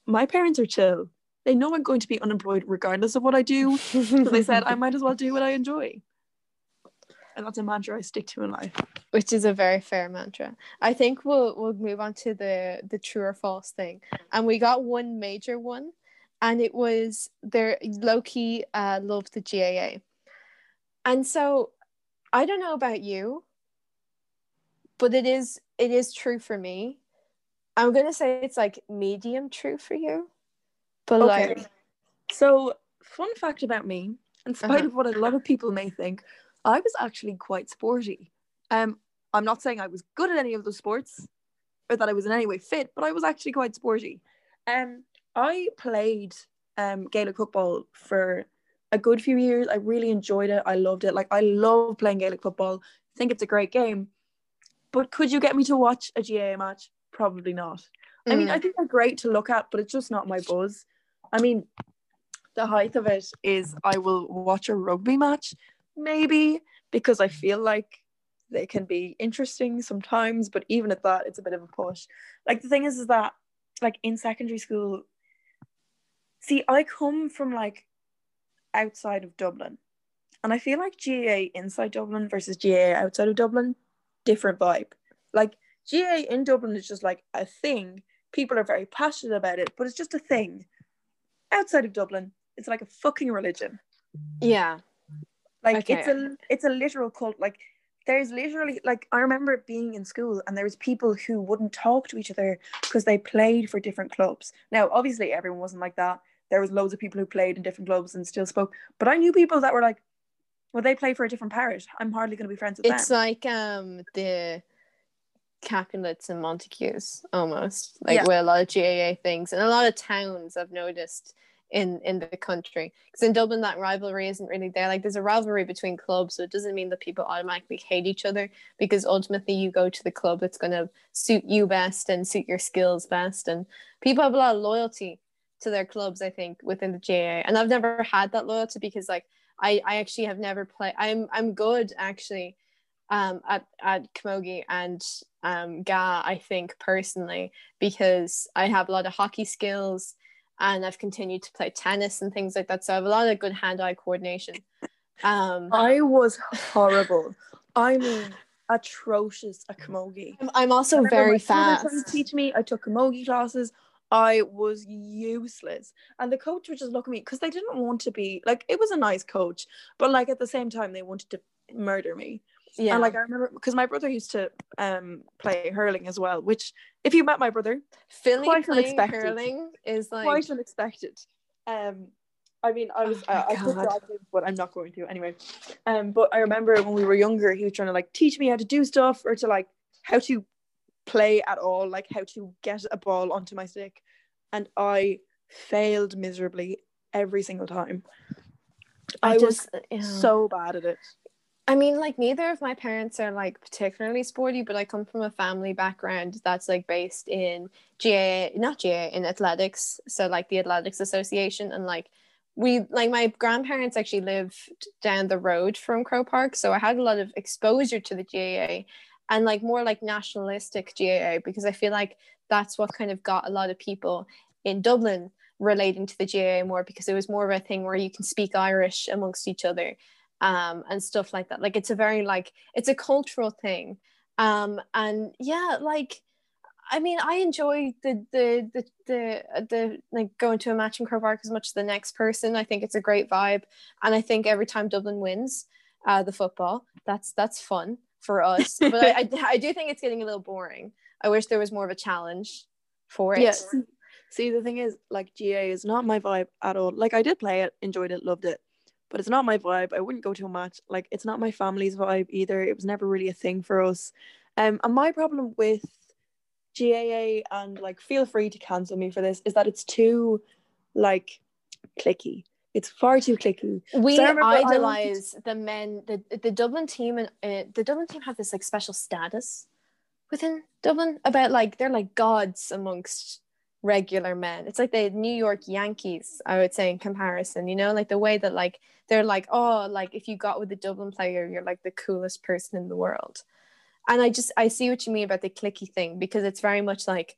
[0.07, 1.09] my parents are chill.
[1.45, 3.77] They know I'm going to be unemployed regardless of what I do.
[3.77, 6.01] so they said I might as well do what I enjoy
[7.39, 8.73] and that's a mantra I stick to in life.
[9.11, 10.55] Which is a very fair mantra.
[10.81, 14.59] I think we'll we'll move on to the the true or false thing, and we
[14.59, 15.91] got one major one,
[16.41, 20.01] and it was their Loki uh, love the GAA,
[21.05, 21.71] and so
[22.33, 23.45] I don't know about you,
[24.99, 26.99] but it is it is true for me.
[27.77, 30.29] I'm gonna say it's like medium true for you,
[31.07, 31.55] but okay.
[31.55, 31.69] like
[32.31, 34.85] so fun fact about me, in spite Uh-huh.
[34.87, 36.21] of what a lot of people may think,
[36.65, 38.31] I was actually quite sporty.
[38.71, 38.99] Um,
[39.33, 41.27] I'm not saying I was good at any of those sports
[41.89, 44.21] or that I was in any way fit, but I was actually quite sporty.
[44.67, 45.03] Um,
[45.35, 46.35] I played
[46.77, 48.45] um Gaelic football for
[48.91, 49.67] a good few years.
[49.67, 50.63] I really enjoyed it.
[50.65, 51.13] I loved it.
[51.13, 52.81] Like I love playing Gaelic football.
[52.83, 54.07] I think it's a great game.
[54.91, 56.89] But could you get me to watch a GAA match?
[57.11, 57.81] Probably not.
[58.27, 58.51] I mean, Mm.
[58.51, 60.85] I think they're great to look at, but it's just not my buzz.
[61.31, 61.65] I mean,
[62.55, 65.53] the height of it is I will watch a rugby match,
[66.03, 68.01] maybe, because I feel like
[68.51, 72.07] they can be interesting sometimes, but even at that, it's a bit of a push.
[72.47, 73.33] Like the thing is, is that
[73.81, 75.03] like in secondary school,
[76.39, 77.85] see, I come from like
[78.73, 79.77] outside of Dublin,
[80.43, 83.75] and I feel like GA inside Dublin versus GA outside of Dublin,
[84.25, 84.91] different vibe.
[85.33, 85.53] Like
[85.87, 88.03] GA in Dublin is just like a thing.
[88.31, 90.65] People are very passionate about it, but it's just a thing.
[91.51, 93.79] Outside of Dublin, it's like a fucking religion.
[94.41, 94.79] Yeah.
[95.63, 95.93] Like Okay.
[95.93, 97.39] it's a it's a literal cult.
[97.39, 97.59] Like
[98.07, 102.07] there's literally like I remember being in school and there was people who wouldn't talk
[102.09, 104.53] to each other because they played for different clubs.
[104.71, 106.21] Now obviously everyone wasn't like that.
[106.49, 108.73] There was loads of people who played in different clubs and still spoke.
[108.97, 109.97] But I knew people that were like,
[110.73, 111.85] well, they play for a different parish.
[111.99, 113.17] I'm hardly going to be friends with It's them.
[113.17, 114.63] like um the
[115.61, 117.97] Capulets and Montagues almost.
[118.01, 118.25] Like Yeah.
[118.25, 121.35] with a lot of GAA things and a lot of towns I've noticed
[121.71, 122.93] in in the country.
[123.05, 124.87] Because in Dublin that rivalry isn't really there.
[124.87, 128.25] Like there's a rivalry between clubs, so it doesn't mean that people automatically hate each
[128.25, 132.47] other because ultimately you go to the club that's gonna suit you best and suit
[132.47, 133.47] your skills best.
[133.47, 133.65] And
[134.01, 135.19] people have a lot of loyalty
[135.61, 137.43] to their clubs, I think, within the GAA.
[137.45, 139.25] And I've never had that loyalty because like
[139.61, 142.55] I, I actually have never played I'm I'm good actually
[143.09, 145.01] um at, at Camogie and
[145.43, 150.15] um GA I think personally because I have a lot of hockey skills
[150.59, 152.83] and I've continued to play tennis and things like that.
[152.83, 154.55] So I have a lot of good hand-eye coordination.
[155.23, 156.37] Um I was
[156.73, 157.35] horrible.
[157.75, 158.33] I mean,
[158.69, 160.37] atrocious at camogie.
[160.39, 162.05] I'm- I'm also very my brother tried fast.
[162.05, 162.53] to teach me.
[162.55, 163.71] I took camogie classes.
[164.11, 168.01] I was useless, and the coach would just look at me because they didn't want
[168.01, 168.65] to be like.
[168.67, 169.67] It was a nice coach,
[169.99, 171.39] but like at the same time, they wanted to
[171.73, 172.41] murder me.
[172.79, 172.93] Yeah.
[172.93, 176.41] And like I remember because my brother used to um play hurling as well.
[176.41, 179.21] Which, if you met my brother, Philly quite playing unexpected.
[179.21, 181.19] hurling is like quite unexpected.
[181.67, 182.07] Um,
[182.63, 185.05] I mean, I was Oh I, I could drive him, but I'm not going to
[185.07, 185.35] anyway.
[185.85, 188.47] Um, but I remember when we were younger, he was trying to like teach me
[188.47, 189.67] how to do stuff or to like
[190.03, 190.45] how to
[191.05, 194.01] play at all, like how to get a ball onto my stick,
[194.53, 196.79] and I failed miserably
[197.13, 198.03] every single time.
[199.23, 200.01] I, was just yeah.
[200.01, 200.97] so bad at it.
[201.69, 205.21] I mean, like neither of my parents are like particularly sporty, but I come from
[205.21, 209.99] a family background that's like based in GA, not GA, in athletics.
[210.07, 212.07] So like the Athletics Association, and like
[212.55, 214.57] we, like my grandparents actually lived
[215.03, 218.23] down the road from Croke Park, so I had a lot of exposure to the
[218.23, 218.85] GAA,
[219.29, 222.17] and like more like nationalistic GAA because I feel like
[222.49, 224.27] that's what kind of got a lot of people
[224.65, 225.29] in Dublin
[225.59, 228.23] relating to the GAA more because it was more of a thing where you can
[228.23, 229.95] speak Irish amongst each other
[230.41, 231.61] um, and stuff like that.
[231.61, 233.97] Like it's a very like it's a cultural thing,
[234.37, 236.21] um, and yeah, like
[236.91, 241.05] I mean, I enjoy the the the the, the like going to a match in
[241.05, 242.55] Park as much as the next person.
[242.55, 243.63] I think it's a great vibe,
[244.03, 245.65] and I think every time Dublin wins
[246.07, 248.77] uh, the football, that's that's fun for us.
[248.79, 250.91] but I, I I do think it's getting a little boring.
[251.21, 252.65] I wish there was more of a challenge
[253.07, 253.41] for it.
[253.55, 253.83] See-
[254.31, 256.91] See, the thing is, like GA is not my vibe at all.
[256.91, 258.61] Like I did play it, enjoyed it, loved it,
[259.09, 259.93] but it's not my vibe.
[259.93, 260.81] I wouldn't go to a match.
[260.89, 262.61] Like it's not my family's vibe either.
[262.61, 264.13] It was never really a thing for us.
[264.57, 265.83] Um, and my problem with
[266.77, 270.41] GAA and like feel free to cancel me for this is that it's too
[270.95, 271.39] like
[271.99, 272.43] cliquey.
[272.73, 273.81] It's far too cliquey.
[273.93, 277.69] we So I remember I wanted idolize the men the the dublin team and uh,
[277.73, 279.67] the dublin team have this like special status
[280.29, 283.41] within dublin about like they're like gods amongst
[283.81, 284.67] regular men.
[284.67, 288.17] It's like the new york yankees i would say in comparison you know like the
[288.17, 291.63] way that like they're like oh like if you got with the dublin player you're
[291.63, 293.43] like the coolest person in the world.
[294.07, 296.81] And i just i see what you mean about the cliquey thing because it's very
[296.81, 297.37] much like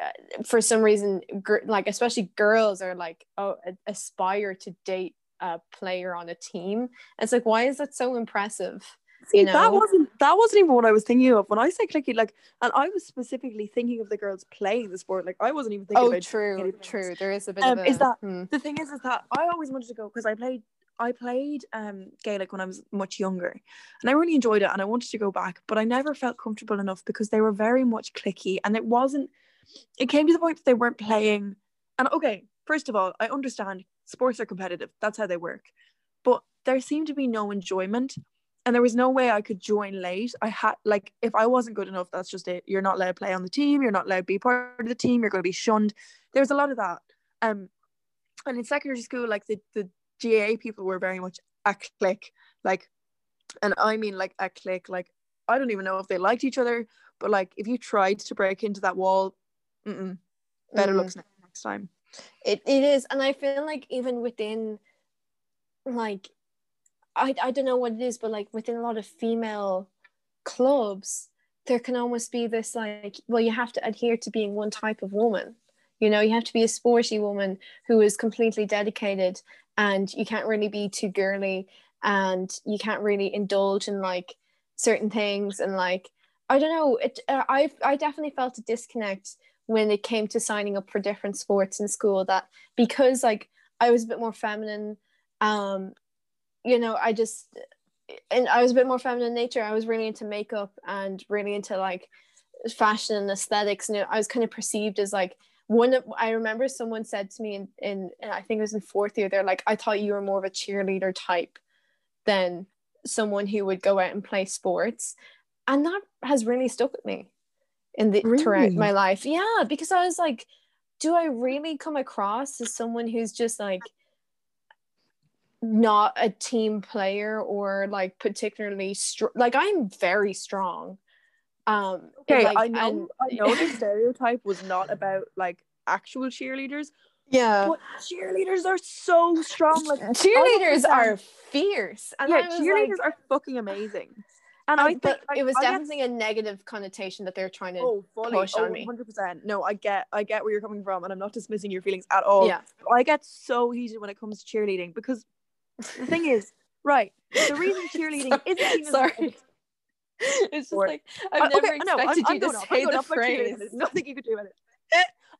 [0.00, 3.56] uh, for some reason gr- like especially girls are like oh
[3.86, 6.88] aspire to date a player on a team.
[7.20, 8.82] It's like why is that so impressive
[9.28, 11.86] See, You that wasn't that wasn't even what I was thinking of when I say
[11.86, 12.14] cliquey.
[12.14, 15.26] Like, and I was specifically thinking of the girls playing the sport.
[15.26, 16.74] Like, I wasn't even thinking oh about true else.
[16.82, 18.44] true there is a bit Um, of a is that- hmm.
[18.50, 20.62] the thing is is that I always wanted to go because I played
[20.98, 23.60] I played um Gaelic when I was much younger
[24.00, 26.36] and I really enjoyed it and I wanted to go back but I never felt
[26.38, 29.30] comfortable enough because they were very much clicky and it wasn't
[29.98, 31.56] it came to the point that they weren't playing
[31.98, 34.88] and okay first of all, I understand sports are competitive.
[35.02, 35.66] That's how they work.
[36.24, 38.14] But there seemed to be no enjoyment.
[38.66, 40.34] And there was no way I could join late.
[40.40, 42.64] I had like if I wasn't good enough, that's just it.
[42.66, 44.88] You're not allowed to play on the team, you're not allowed to be part of
[44.88, 45.92] the team, you're gonna be shunned.
[46.32, 47.02] There's a lot of that.
[47.42, 47.68] Um
[48.46, 49.88] and in secondary school, like the, the
[50.22, 52.32] GAA people were very much a clique.
[52.62, 52.88] Like
[53.62, 55.08] and I mean like a clique, like
[55.46, 56.86] I don't even know if they liked each other,
[57.18, 59.34] but like if you tried to break into that wall,
[59.84, 60.96] better Mm.
[60.96, 61.88] looks next time.
[62.44, 64.78] It it is, and I feel like even within,
[65.84, 66.30] like,
[67.16, 69.88] I I don't know what it is, but like within a lot of female
[70.44, 71.28] clubs,
[71.66, 75.02] there can almost be this like, well, you have to adhere to being one type
[75.02, 75.56] of woman.
[76.00, 79.40] You know, you have to be a sporty woman who is completely dedicated,
[79.78, 81.68] and you can't really be too girly,
[82.02, 84.34] and you can't really indulge in like
[84.76, 86.10] certain things, and like
[86.48, 86.96] I don't know.
[86.96, 89.36] It uh, I I definitely felt a disconnect
[89.66, 93.48] when it came to signing up for different sports in school that because like
[93.80, 94.98] I was a bit more feminine
[95.40, 95.94] um
[96.64, 97.48] you know I just
[98.30, 99.62] and I was a bit more feminine in nature.
[99.62, 102.08] I was really into makeup and really into like
[102.76, 103.88] fashion and aesthetics.
[103.88, 105.36] And I was kind of perceived as like
[105.66, 108.80] one of I remember someone said to me in, in I think it was in
[108.80, 111.58] fourth year they're like I thought you were more of a cheerleader type
[112.26, 112.66] than
[113.06, 115.16] someone who would go out and play sports.
[115.66, 117.28] And that has really stuck with me
[117.94, 119.24] in the throughout my life.
[119.24, 120.46] Yeah because i was like
[121.00, 123.82] do i really come across as someone who's just like
[125.64, 130.98] not a team player or like particularly str- like i'm very strong
[131.66, 136.26] um Okay, like, I know and- I know the stereotype was not about like actual
[136.26, 136.88] cheerleaders,
[137.28, 139.84] yeah but cheerleaders are so strong.
[139.86, 144.14] Like cheerleaders are fierce and yeah, cheerleaders like, are fucking amazing.
[144.66, 147.50] And I- I, think like, it was I get definitely a negative connotation that they're
[147.50, 148.86] trying to oh fully push oh, on me.
[148.86, 149.44] 100%.
[149.44, 152.06] No, I get I get where you're coming from and I'm not dismissing your feelings
[152.10, 152.46] at all.
[152.46, 152.60] yeah
[152.90, 155.24] I get so heated when it comes to cheerleading because
[155.78, 156.52] the thing is,
[156.84, 159.36] right, the reason cheerleading isn't seen as sorry
[160.20, 161.02] it's just Or- like
[161.32, 163.18] i've Uh, never okay, no, I'm- expected I'm you to I'm say the off about
[163.24, 163.36] cheerleading.
[163.36, 164.54] phrase There's nothing you could do about it.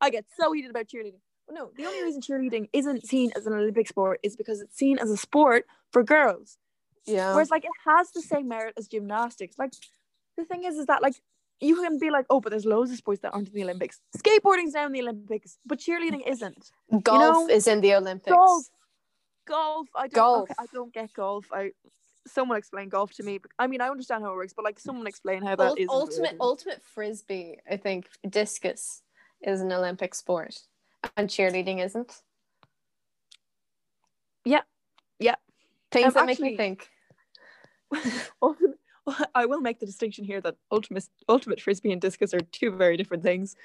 [0.01, 1.21] I get so heated about cheerleading.
[1.51, 4.99] No, the only reason cheerleading isn't seen as an Olympic sport is because it's seen
[4.99, 6.59] as a sport for girls.
[7.07, 9.57] yeah Whereas like it has the same merit as gymnastics.
[9.59, 9.73] Like
[10.37, 11.15] the thing is is that like
[11.61, 14.01] you can be like, oh, but there's loads of sports that aren't in the Olympics.
[14.19, 16.71] Skateboarding's now in the Olympics, but cheerleading isn't.
[17.03, 18.65] golf know, is in the olympics Golf.
[19.47, 19.89] Golf.
[19.95, 20.51] I don't Golf.
[20.51, 21.47] okay, I don't get golf.
[21.53, 21.73] I
[22.27, 23.39] someone explain golf to me.
[23.59, 25.89] I mean I understand how it works, but like someone explain how that Ul- is
[25.91, 26.41] ultimate Olympics.
[26.41, 29.03] ultimate frisbee i think discus
[29.43, 30.59] is an olympic sport
[31.17, 32.23] and cheerleading isn't
[34.47, 34.63] Yeah.
[35.19, 35.37] Yeah.
[35.91, 36.89] things Um, that make me think
[38.43, 38.79] ultimate,
[39.35, 42.97] I will make the distinction here that ultimate ultimate frisbee and discus are two very
[42.97, 43.57] different things.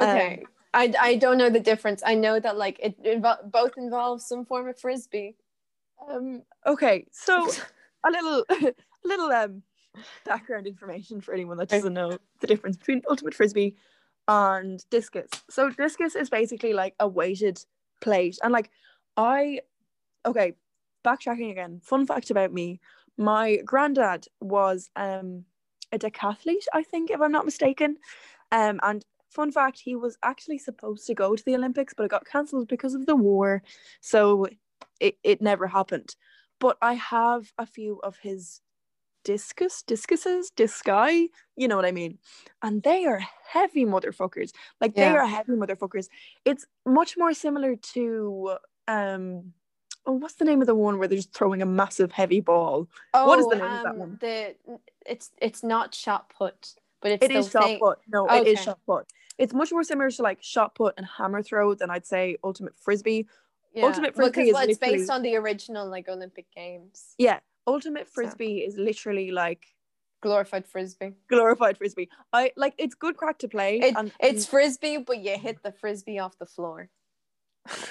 [0.00, 0.44] okay
[0.74, 4.68] I, I don't know the difference i know that like it both involve some form
[4.68, 5.36] of frisbee
[6.08, 6.42] Um.
[6.66, 7.06] Okay.
[7.12, 7.50] So
[8.06, 9.62] a little, a little um
[10.24, 13.74] background information for anyone that doesn't know the difference between ultimate frisbee
[14.26, 15.30] and discus.
[15.50, 17.64] So discus is basically like a weighted
[18.00, 18.70] plate, and like
[19.16, 19.60] I,
[20.24, 20.54] okay,
[21.04, 21.80] backtracking again.
[21.82, 22.80] Fun fact about me:
[23.16, 25.44] my granddad was um
[25.92, 27.96] a decathlete, I think, if I'm not mistaken.
[28.52, 32.10] Um, and fun fact, he was actually supposed to go to the Olympics, but it
[32.10, 33.62] got cancelled because of the war.
[34.00, 34.46] So
[35.00, 36.14] it, it never happened.
[36.60, 38.60] But I have a few of his
[39.24, 42.18] discus, discuses, disci, you know what I mean?
[42.62, 44.50] And they are heavy motherfuckers.
[44.80, 46.08] Like they are heavy motherfuckers.
[46.44, 48.56] It's much more similar to
[48.88, 49.52] um
[50.06, 52.88] oh, what's the name of the one where they're just throwing a massive heavy ball?
[53.12, 54.18] oh What is the name of that um, one?
[54.20, 54.54] the
[55.04, 57.98] it's it's not shot put but it's It the is shot thing- put.
[58.10, 59.06] No, it is shot put.
[59.38, 62.74] It's much more similar to like shot put and hammer throw than I'd say ultimate
[62.76, 63.26] frisbee.
[63.72, 63.86] yeah.
[63.86, 68.12] Ultimate Well, is well, it's based on the original like olympic games Yeah, ultimate So-
[68.14, 69.66] frisbee is literally like
[70.20, 72.08] glorified frisbee glorified frisbee.
[72.32, 73.78] I like it's good craic to play.
[73.78, 76.88] It, and it's frisbee, but you hit the frisbee off the floor.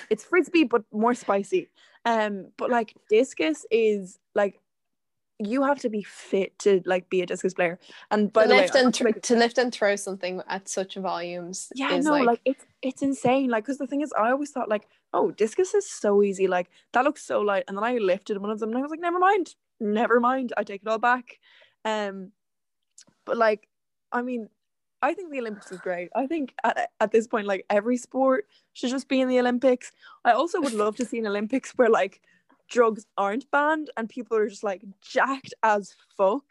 [0.10, 1.70] it's frisbee but more spicy.
[2.06, 4.60] Um, but like discus is like
[5.40, 7.80] you have to be fit to like be a discus player.
[8.10, 10.68] And by to the way, lift I'm and making- to lift and throw something at
[10.68, 13.50] such volumes yeah, is no, like, like, it's it's insane.
[13.50, 16.48] Like, because the thing is, I always thought like, oh, discus is so easy.
[16.48, 18.92] Like that looks so light, and then I lifted one of them, and I was
[18.92, 20.54] like, never mind, never mind.
[20.58, 21.40] I take it all back.
[21.86, 22.32] Um,
[23.26, 23.68] but like,
[24.12, 24.50] I mean,
[25.02, 26.10] I think the Olympics is great.
[26.16, 29.92] I think at, at this point, like every sport should just be in the Olympics.
[30.26, 32.22] I also would love to see an Olympics where like
[32.68, 36.44] drugs aren't banned and people are just like jacked as fuck,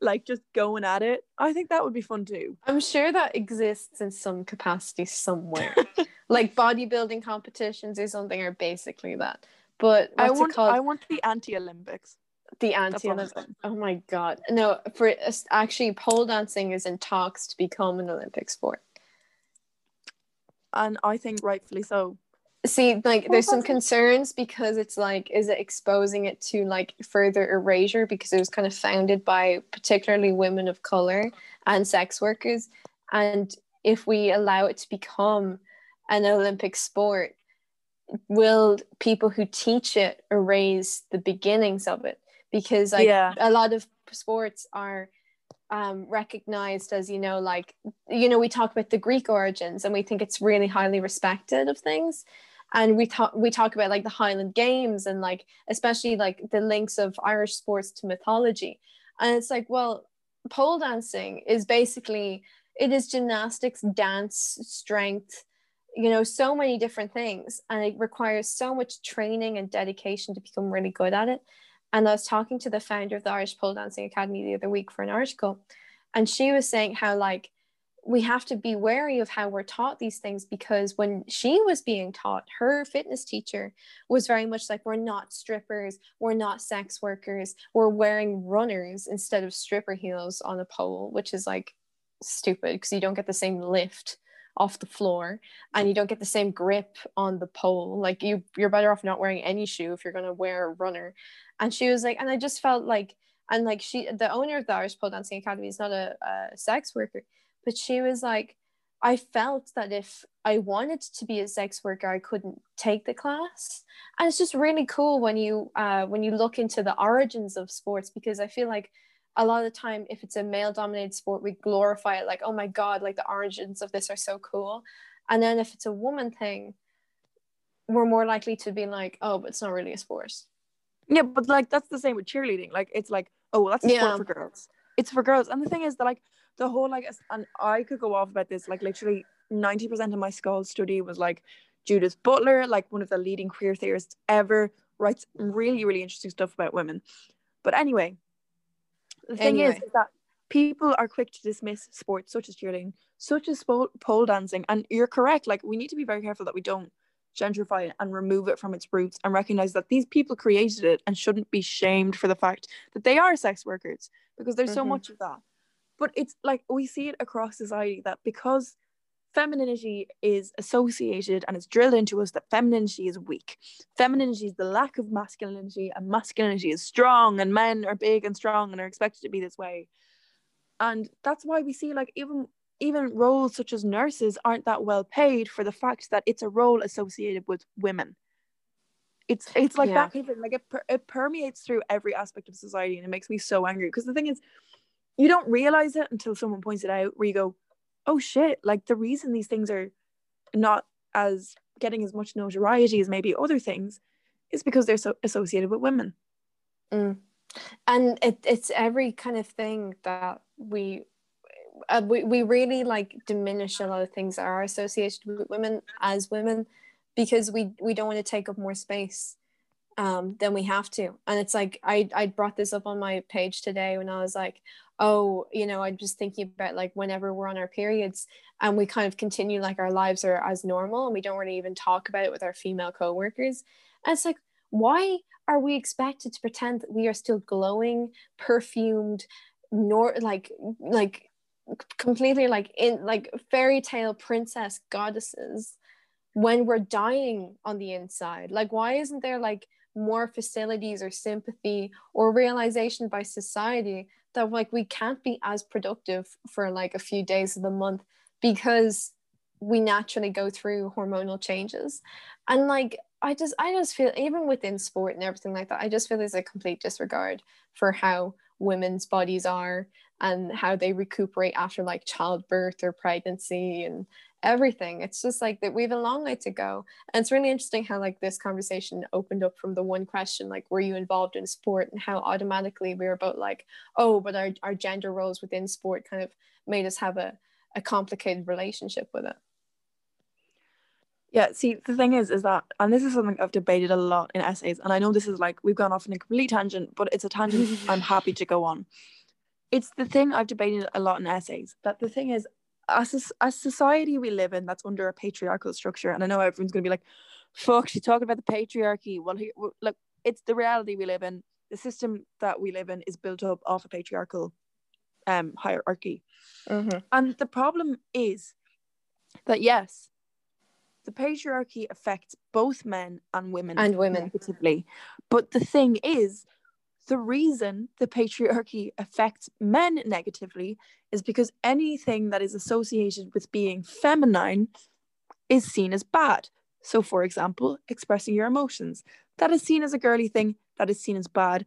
[0.00, 1.24] like just going at it.
[1.38, 2.56] I think that would be fun too.
[2.66, 5.74] I'm sure that exists in some capacity somewhere.
[6.28, 9.46] like bodybuilding competitions or something are basically that.
[9.78, 10.58] But I want?
[10.58, 12.16] I want the anti-Olympics.
[12.60, 13.44] the anti-Olympic.
[13.64, 14.40] Oh my god!
[14.48, 15.12] No, for
[15.50, 18.82] actually, pole dancing is in talks to become an Olympic sport.
[20.72, 22.18] And I think rightfully so.
[22.66, 27.48] See, like, there's some concerns because it's like, is it exposing it to like further
[27.50, 31.30] erasure because it was kind of founded by particularly women of color
[31.66, 32.70] and sex workers,
[33.12, 35.58] and if we allow it to become
[36.08, 37.36] an Olympic sport,
[38.28, 42.18] will people who teach it erase the beginnings of it?
[42.50, 43.34] Because like Yeah.
[43.38, 45.10] a lot of sports are
[45.70, 47.74] um, recognized as you know like
[48.08, 51.68] you know we talk about the greek origins and we think it's really highly respected
[51.68, 52.24] of things
[52.74, 56.60] and we talk we talk about like the highland games and like especially like the
[56.60, 58.80] links of irish sports to mythology.
[59.20, 60.06] And it's like well
[60.50, 62.42] pole dancing is basically
[62.78, 65.44] it is gymnastics dance strength
[65.96, 67.60] you know so many different things.
[67.70, 71.40] And it requires so much training and dedication to become really good at it.
[71.92, 74.68] And I was talking to the founder of the Irish Pole Dancing Academy the other
[74.68, 75.60] week for an article,
[76.12, 77.50] and she was saying how like
[78.06, 81.80] we have to be wary of how we're taught these things because when she was
[81.80, 83.72] being taught, her fitness teacher
[84.08, 89.44] was very much like we're not strippers, we're not sex workers, we're wearing runners instead
[89.44, 91.72] of stripper heels on a pole, which is like
[92.22, 94.18] stupid because you don't get the same lift
[94.56, 95.40] off the floor
[95.74, 97.98] and you don't get the same grip on the pole.
[98.00, 100.74] Like you you're better off not wearing any shoe if you're going to wear a
[100.74, 101.14] runner.
[101.58, 103.14] And she was like and i just felt like
[103.50, 106.56] and like she the owner of the irish pole dancing academy is not a, a
[106.56, 107.22] sex worker
[107.64, 108.56] but she was like
[109.02, 113.14] i felt that if i wanted to be a sex worker i couldn't take the
[113.14, 113.84] class
[114.18, 117.70] and it's just really cool when you uh, when you look into the origins of
[117.70, 118.90] sports because i feel like
[119.36, 122.40] a lot of the time if it's a male dominated sport we glorify it like
[122.44, 124.82] oh my god like the origins of this are so cool
[125.28, 126.74] and then if it's a woman thing
[127.88, 130.32] we're more likely to be like oh but it's not really a sport
[131.08, 132.72] Yeah, but like that's the same with cheerleading.
[132.72, 134.00] Like it's like, oh, well, that's a Yeah.
[134.00, 134.68] sport for girls.
[134.96, 135.48] It's for girls.
[135.48, 136.22] And the thing is that like
[136.56, 140.30] the whole like and I could go off about this, like literally 90% of my
[140.30, 141.42] school study was like
[141.84, 146.54] Judith Butler, like one of the leading queer theorists ever, writes really, really interesting stuff
[146.54, 147.02] about women.
[147.64, 148.18] But anyway,
[149.28, 149.76] the thing Anyway.
[149.76, 150.08] is, is that
[150.50, 154.64] people are quick to dismiss sports such as cheerleading, such as pole dancing.
[154.68, 155.46] And you're correct.
[155.46, 156.92] Like we need to be very careful that we don't
[157.36, 161.02] gentrify it and remove it from its roots and recognize that these people created it
[161.06, 164.84] and shouldn't be shamed for the fact that they are sex workers because there's so
[164.84, 164.88] Mhm.
[164.88, 165.40] much of that.
[165.98, 168.76] But it's like we see it across society that because
[169.34, 173.58] femininity is associated and it's drilled into us that femininity is weak.
[173.96, 178.36] Femininity is the lack of masculinity and masculinity is strong and men are big and
[178.36, 179.88] strong and are expected to be this way.
[180.80, 182.48] And that's why we see like even
[182.80, 186.48] even roles such as nurses aren't that well paid for the fact that it's a
[186.48, 188.16] role associated with women.
[189.28, 189.94] It's it's like Yeah.
[189.94, 190.42] that kind of thing.
[190.42, 193.66] Like it, per- it permeates through every aspect of society, and it makes me so
[193.66, 193.88] angry.
[193.88, 194.40] Because the thing is,
[195.16, 197.12] you don't realize it until someone points it out.
[197.16, 197.54] Where you go,
[198.06, 199.90] "Oh shit!" Like the reason these things are
[200.54, 204.00] not as getting as much notoriety as maybe other things
[204.50, 206.14] is because they're so associated with women.
[206.92, 207.16] Mm.
[207.86, 211.02] And it, it's every kind of thing that we,
[211.88, 215.82] uh, we we really like diminish a lot of things that are associated with women
[216.00, 216.66] as women
[217.16, 219.36] because we we don't want to take up more space
[219.96, 221.14] um, than we have to.
[221.26, 224.34] And it's like I I brought this up on my page today when I was
[224.34, 224.60] like,
[224.98, 228.26] oh, you know, I'm just thinking about like whenever we're on our periods
[228.60, 231.58] and we kind of continue like our lives are as normal and we don't really
[231.58, 233.64] even talk about it with our female coworkers.
[234.06, 234.36] And it's like,
[234.70, 235.18] why
[235.48, 239.26] are we expected to pretend that we are still glowing, perfumed,
[239.72, 241.30] nor like like
[241.98, 245.76] completely like in like fairy tale princess goddesses
[246.34, 248.50] when we're dying on the inside?
[248.52, 254.72] Like, why isn't there like more facilities or sympathy or realization by society that like
[254.72, 258.02] we can't be as productive for like a few days of the month
[258.42, 259.12] because
[259.60, 262.02] we naturally go through hormonal changes.
[262.48, 265.88] And like i just i just feel even within sport and everything like that i
[265.88, 267.42] just feel there's a complete disregard
[267.72, 269.88] for how women's bodies are
[270.20, 274.06] and how they recuperate after like childbirth or pregnancy and
[274.42, 275.00] everything.
[275.00, 276.84] It's just like that we have a long way to go.
[277.12, 280.70] And it's really interesting how like this conversation opened up from the one question like
[280.70, 283.64] were you involved in sport and how automatically we were about like
[283.96, 286.30] oh but our, our gender roles within sport kind of
[286.66, 287.36] made us have a,
[287.74, 289.36] a complicated relationship with it.
[291.32, 294.30] Yeah, see, the thing is, is that, and this is something I've debated a lot
[294.36, 296.94] in essays, and I know this is like we've gone off in a complete tangent,
[296.94, 298.86] but it's a tangent I'm happy to go on.
[299.70, 302.46] It's the thing I've debated a lot in essays that the thing is,
[302.88, 306.72] as a, society we live in that's under a patriarchal structure, and I know everyone's
[306.72, 307.04] gonna be like,
[307.52, 311.42] "Fuck, she's talking about the patriarchy." Well, here, look, it's the reality we live in.
[311.70, 314.52] The system that we live in is built up off a patriarchal
[315.26, 316.22] um hierarchy,
[316.68, 317.02] Mhm.
[317.12, 318.54] and the problem is
[319.46, 320.10] that yes,
[321.04, 324.24] the patriarchy affects both men and women And women.
[324.24, 324.86] negatively.
[325.30, 326.46] But the thing is,
[327.06, 330.78] the reason the patriarchy affects men negatively
[331.12, 334.68] is because anything that is associated with being feminine
[335.48, 336.48] is seen as bad.
[336.82, 339.04] So, for example, expressing your emotions.
[339.38, 341.66] That is seen as a girly thing, that is seen as bad.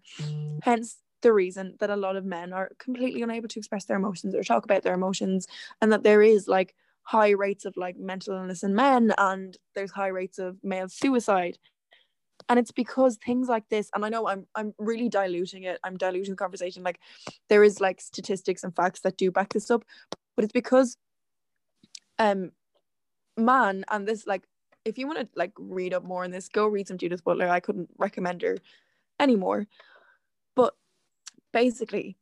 [0.64, 4.36] Hence, the reason that a lot of men are completely unable to express their emotions
[4.36, 5.48] or talk about their emotions,
[5.82, 9.92] and that there is like high rates of like mental illness in men, and there's
[9.92, 11.58] high rates of male suicide
[12.50, 15.98] and it's because things like this and i know i'm i'm really diluting it i'm
[15.98, 17.00] diluting the conversation like
[17.50, 19.84] there is like statistics and facts that do back this up
[20.36, 20.98] but it's because
[22.20, 22.52] um
[23.38, 24.44] man and this like
[24.86, 27.48] if you want to like read up more on this go read some judith butler
[27.48, 28.58] i couldn't recommend her
[29.20, 29.68] anymore
[30.56, 30.74] but
[31.54, 32.18] basically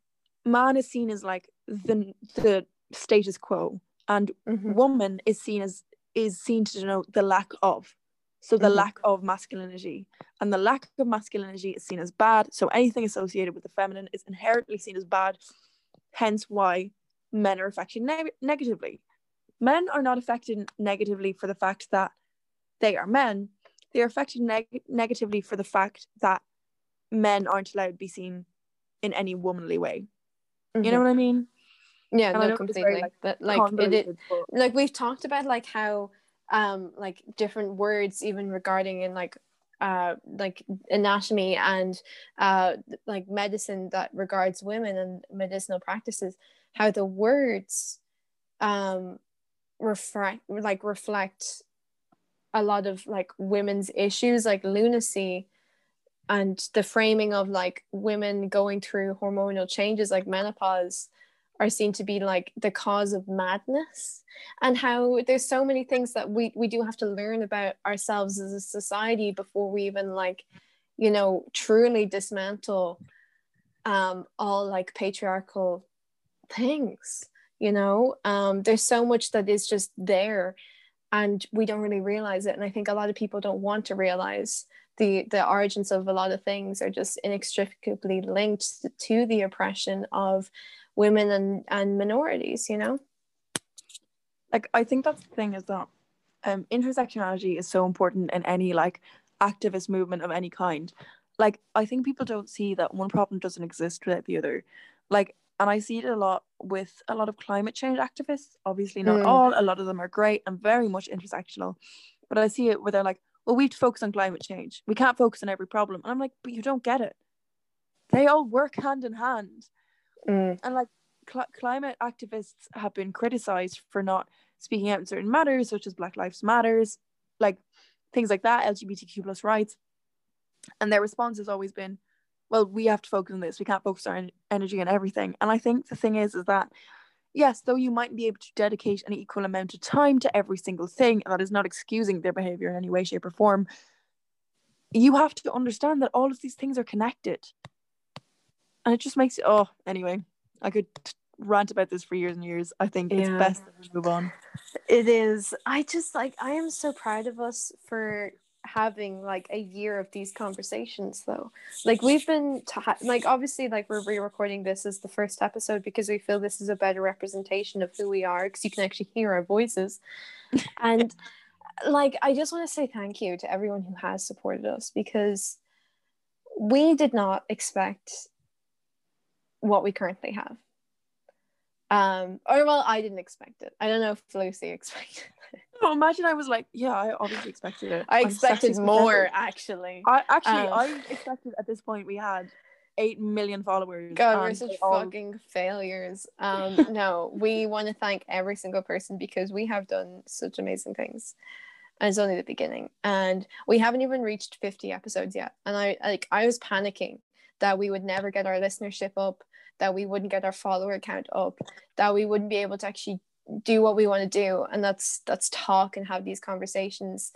[0.46, 4.76] man is seen as like the the status quo and Mhm.
[4.76, 7.96] woman is seen as is seen to denote the lack of
[8.46, 8.76] so the Mhm.
[8.76, 10.06] lack of masculinity
[10.40, 12.54] and the lack of masculinity is seen as bad.
[12.54, 15.38] So anything associated with the feminine is inherently seen as bad.
[16.12, 16.92] Hence why
[17.32, 19.02] men are affected neg- negatively.
[19.60, 22.12] Men are not affected negatively for the fact that
[22.82, 23.50] they are men.
[23.94, 26.44] They are affected neg- negatively for the fact that
[27.12, 28.46] men aren't allowed to be seen
[29.02, 30.08] in any womanly way.
[30.76, 31.04] You know Mhm.
[31.04, 31.48] what i mean?
[32.12, 33.02] Yeah, And no, it's very, completely.
[33.02, 36.12] like, but like it, it but- like we've talked about like how
[36.52, 39.38] um like different words even regarding in like
[39.82, 42.02] uh like anatomy and
[42.38, 42.74] uh
[43.08, 46.36] like medicine that regards women and medicinal practices
[46.74, 48.00] how the words
[48.62, 49.18] um
[49.80, 51.64] reflect like reflect
[52.54, 55.48] a lot of like women's issues like lunacy
[56.30, 61.10] and the framing of like women going through hormonal changes like menopause
[61.60, 64.24] are seen to be like the cause of madness
[64.62, 68.40] and how there's so many things that we we do have to learn about ourselves
[68.40, 70.44] as a society before we even like
[70.98, 73.00] you know truly dismantle
[73.86, 75.86] um all like patriarchal
[76.50, 77.26] things
[77.58, 78.16] you know?
[78.26, 80.56] Um there's so much that is just there
[81.12, 83.86] and we don't really realize it and i think a lot of people don't want
[83.86, 84.66] to realize
[84.98, 90.06] the the origins of a lot of things are just inextricably linked to the oppression
[90.12, 90.50] of
[90.96, 93.00] women and and minorities you know
[94.54, 95.88] like I think that's the thing is that
[96.46, 99.02] um intersectionality is so important in any like
[99.42, 100.92] activist movement of any kind.
[101.38, 104.64] Like I think people don't see that one problem doesn't exist without the other.
[105.10, 108.58] Like and I see it a lot with a lot of climate change activists.
[108.66, 109.26] Obviously not Mm.
[109.26, 111.76] all, a lot of them are great and very much intersectional.
[112.30, 114.84] But I see it where they're like, well, we have to focus on climate change.
[114.88, 116.02] We can't focus on every problem.
[116.04, 117.16] And I'm like, but you don't get it.
[118.12, 119.68] They all work hand in hand
[120.28, 120.60] Mm.
[120.64, 120.88] and like
[121.32, 125.94] cl- climate activists have been criticized for not speaking out in certain matters such as
[125.94, 126.98] black lives matters
[127.40, 127.58] like
[128.14, 129.76] things like that lgbtq plus rights.
[130.82, 132.00] And their response has always been
[132.50, 133.60] well we have to focus on this.
[133.60, 135.36] We can't focus our en- energy on everything.
[135.42, 136.72] And i think the thing is is that
[137.34, 140.58] yes though you might be able to dedicate an equal amount of time to every
[140.58, 143.68] single thing and that is not excusing their behavior in any way shape or form
[144.92, 147.46] you have to understand that all of these things are connected
[148.86, 150.22] and it just makes it oh anyway
[150.62, 150.88] i could
[151.40, 152.74] rant about this for years and years.
[152.80, 154.32] I think it's best that we move on.
[154.88, 155.54] It is.
[155.66, 158.32] I just like i am so proud of us for
[158.66, 161.52] having like a year of these conversations though.
[161.86, 166.10] Like we've been ta- like obviously like we're re-recording this as the first episode because
[166.10, 169.10] we feel this is a better representation of who we are because you can actually
[169.14, 170.00] hear our voices.
[170.82, 171.14] And
[171.86, 175.58] like i just want to say thank you to everyone who has supported us because
[176.58, 178.30] we did not expect
[179.68, 180.58] what we currently have
[181.92, 185.94] um or well i didn't expect it i don't know if lucy expected it oh,
[185.94, 190.68] imagine i was like yeah i obviously expected it i expected more actually i actually
[190.68, 192.50] Um, i expected at this point we had
[192.98, 196.28] 8 million followers God, we're such all- fucking failures.
[196.40, 200.94] Um, no, we want to thank every single person because we have done such amazing
[200.96, 201.36] things.
[202.00, 202.90] And it's only the beginning.
[203.04, 205.54] And we haven't even reached 50 episodes yet.
[205.66, 207.20] And I like I was panicking
[207.60, 209.44] that we would never get our listenership up,
[209.80, 211.60] that we wouldn't get our follower count up,
[211.98, 213.20] that we wouldn't be able to actually
[213.64, 214.66] do what we want to do.
[214.72, 217.32] And that's that's talk and have these conversations.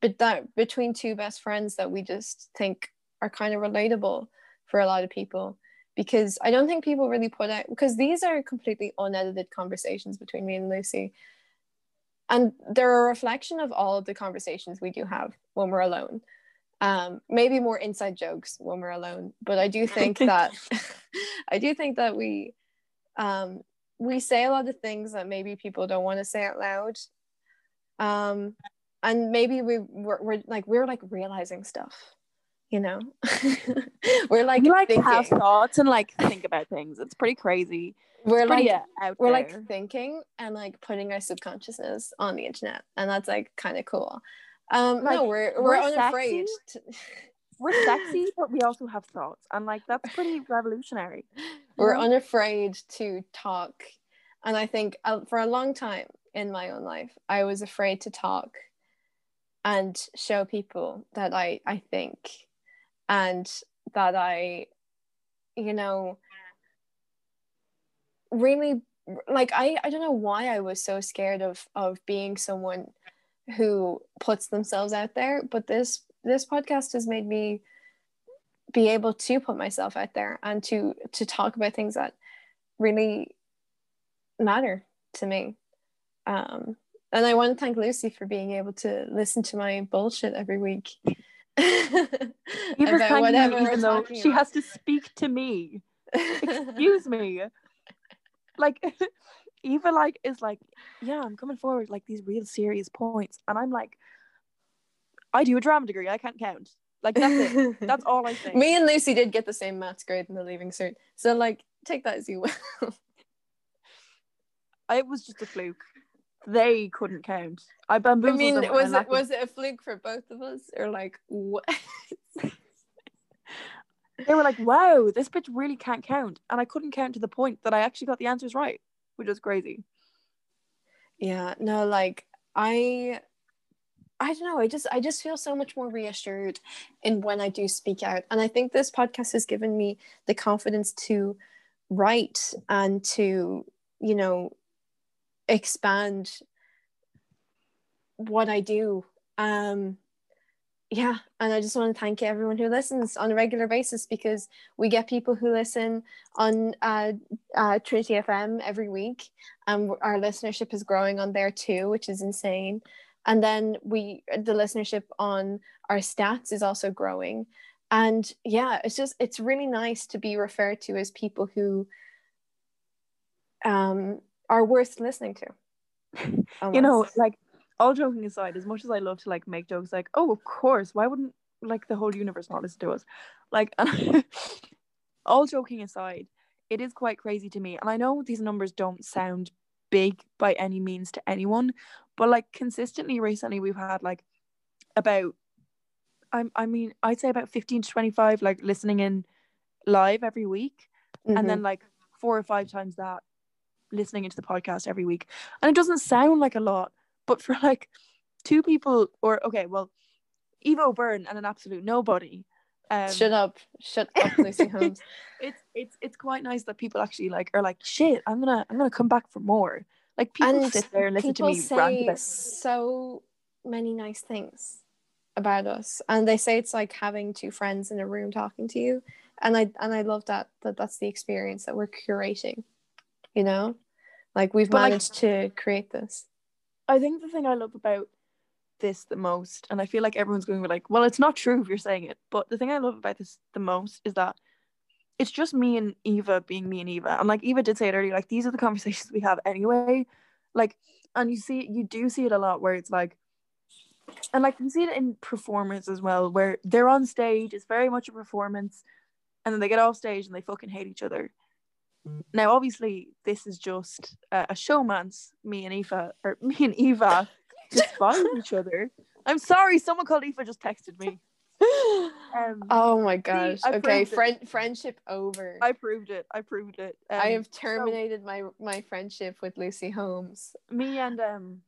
[0.00, 4.28] But that between two best friends that we just think are kind of relatable
[4.66, 5.58] for a lot of people
[5.96, 10.46] because I don't think people really put out because these are completely unedited conversations between
[10.46, 11.12] me and Lucy.
[12.30, 16.20] And they're a reflection of all of the conversations we do have when we're alone.
[16.80, 20.52] Um, maybe more inside jokes when we're alone, but I do think that
[21.50, 22.54] I do think that we
[23.16, 23.60] um,
[23.98, 26.96] we say a lot of things that maybe people don't want to say out loud.
[27.98, 28.54] Um,
[29.02, 31.94] and maybe we we're, we're like we're like realizing stuff
[32.70, 33.00] you know
[34.30, 35.04] we're like we like thinking.
[35.04, 39.32] have thoughts and like think about things it's pretty crazy we're pretty, like out we're
[39.32, 39.42] there.
[39.42, 43.84] like thinking and like putting our subconsciousness on the internet and that's like kind of
[43.84, 44.20] cool
[44.70, 46.80] um no Like, we're we're, we're unafraid to,
[47.58, 51.24] we're sexy but we also have thoughts and like that's pretty revolutionary
[51.76, 52.02] we're know?
[52.02, 53.82] unafraid to talk
[54.44, 58.00] and i think uh, for a long time in my own life i was afraid
[58.00, 58.50] to talk
[59.64, 62.30] and show people that i i think
[63.08, 63.62] and
[63.94, 64.66] that i
[65.56, 66.18] you know
[68.30, 68.82] really
[69.28, 72.86] like i i don't know why i was so scared of of being someone
[73.56, 77.62] who puts themselves out there but this this podcast has made me
[78.72, 82.14] be able to put myself out there and to to talk about things that
[82.78, 83.34] really
[84.38, 84.84] matter
[85.14, 85.56] to me.
[86.26, 86.76] Um
[87.10, 90.58] and i want to thank lucy for being able to listen to my bullshit every
[90.58, 90.90] week.
[91.56, 95.82] Thanking me even though she has to speak to me.
[96.12, 97.42] Excuse me.
[98.58, 98.80] Like
[99.62, 100.60] eva like is like
[101.02, 103.98] yeah i'm coming forward like these real serious points and i'm like
[105.32, 106.70] i do a drama degree i can't count.
[107.00, 107.80] Like that's it.
[107.86, 108.56] That's all i think.
[108.56, 111.62] Me and lucy did get the same maths grade in the leaving cert so like
[111.84, 112.94] take that as you will.
[114.90, 115.84] It was just a fluke.
[116.46, 117.62] They couldn't count.
[117.90, 120.40] I i bamboozled mean them with was it was it a fluke for both of
[120.40, 121.64] us or like what?
[124.26, 127.28] They were like wow this bitch really can't count and i couldn't count to the
[127.28, 128.80] point that i actually got the answers right
[129.18, 129.82] which is crazy.
[131.18, 133.20] Yeah no like i
[134.20, 136.60] i don't know i just i just feel so much more reassured
[137.02, 138.22] in when i do speak out.
[138.30, 141.36] And i think this podcast has given me the confidence to
[141.90, 143.64] write and to
[144.00, 144.52] you know
[145.48, 146.38] expand
[148.16, 149.04] what i do.
[149.38, 149.98] Um
[150.90, 154.48] yeah and i just want to thank everyone who listens on a regular basis because
[154.78, 156.02] we get people who listen
[156.36, 157.12] on uh,
[157.54, 159.28] uh, trinity fm every week
[159.68, 162.80] and our listenership is growing on there too which is insane.
[163.26, 167.46] And then we the listenership on our stats is also growing.
[167.90, 171.86] And yeah it's just it's really nice to be referred to as people who
[173.64, 175.46] um are worth listening to.
[176.72, 177.38] You know like
[177.80, 180.42] all joking aside as much as i love to like make jokes like oh of
[180.44, 183.04] course why wouldn't like the whole universe not listen to us
[183.52, 183.74] like
[185.26, 186.26] all joking aside
[186.70, 189.50] it is quite crazy to me and i know these numbers don't sound
[189.90, 191.72] big by any means to anyone
[192.16, 194.24] but like consistently recently we've had like
[194.96, 195.34] about
[196.32, 199.24] i i mean i'd say about 15 to 25 like listening in
[199.86, 200.88] live every week
[201.26, 201.38] Mhm.
[201.38, 201.80] and then like
[202.20, 203.22] four or five times that
[203.92, 205.26] listening into the podcast every week
[205.62, 206.92] and it doesn't sound like a lot
[207.28, 207.88] but for like
[208.44, 209.90] two people or okay well
[210.62, 212.44] Eva O'Byrne and an absolute nobody
[212.90, 213.58] um shut up.
[213.80, 215.00] Shut up lucy holmes.
[215.40, 218.78] It's it's it's quite nice that people actually like are like shit i'm gonna i'm
[218.78, 219.84] gonna come back for more.
[220.16, 223.22] Like people and sit there and listen to me rant about so
[223.64, 224.78] many nice things
[225.36, 226.02] about us.
[226.08, 229.02] And they say it's like having two friends in a room talking to you.
[229.40, 232.64] And i and i love that that that's the experience that we're curating
[233.34, 233.76] you know?
[234.34, 236.24] Like we've But, like- managed to create this
[236.88, 238.08] I think the thing I love about
[238.80, 241.36] this the most, and I feel like everyone's going to be like, well, it's not
[241.36, 244.14] true if you're saying it, but the thing I love about this the most is
[244.14, 244.36] that
[245.18, 247.18] it's just me and Eva being me and Eva.
[247.18, 250.06] And like Eva did say it earlier, like these are the conversations we have anyway.
[250.54, 250.76] Like,
[251.14, 253.16] and you see, you do see it a lot where it's like,
[254.32, 257.90] and like you see it in performance as well, where they're on stage, it's very
[257.90, 258.84] much a performance,
[259.44, 261.30] and then they get off stage and they fucking hate each other.
[262.32, 265.32] Now, obviously, this is just uh, a showman's.
[265.44, 267.28] Me and Eva, or me and Eva,
[267.70, 268.90] despise each other.
[269.26, 271.18] I'm sorry, someone called Eva just texted me.
[272.36, 276.26] Um, oh my gosh I okay friend friendship over I proved it.
[276.32, 276.96] I proved it.
[277.10, 280.54] Um, I have terminated my my friendship with Lucy Holmes.
[280.70, 281.62] me and um,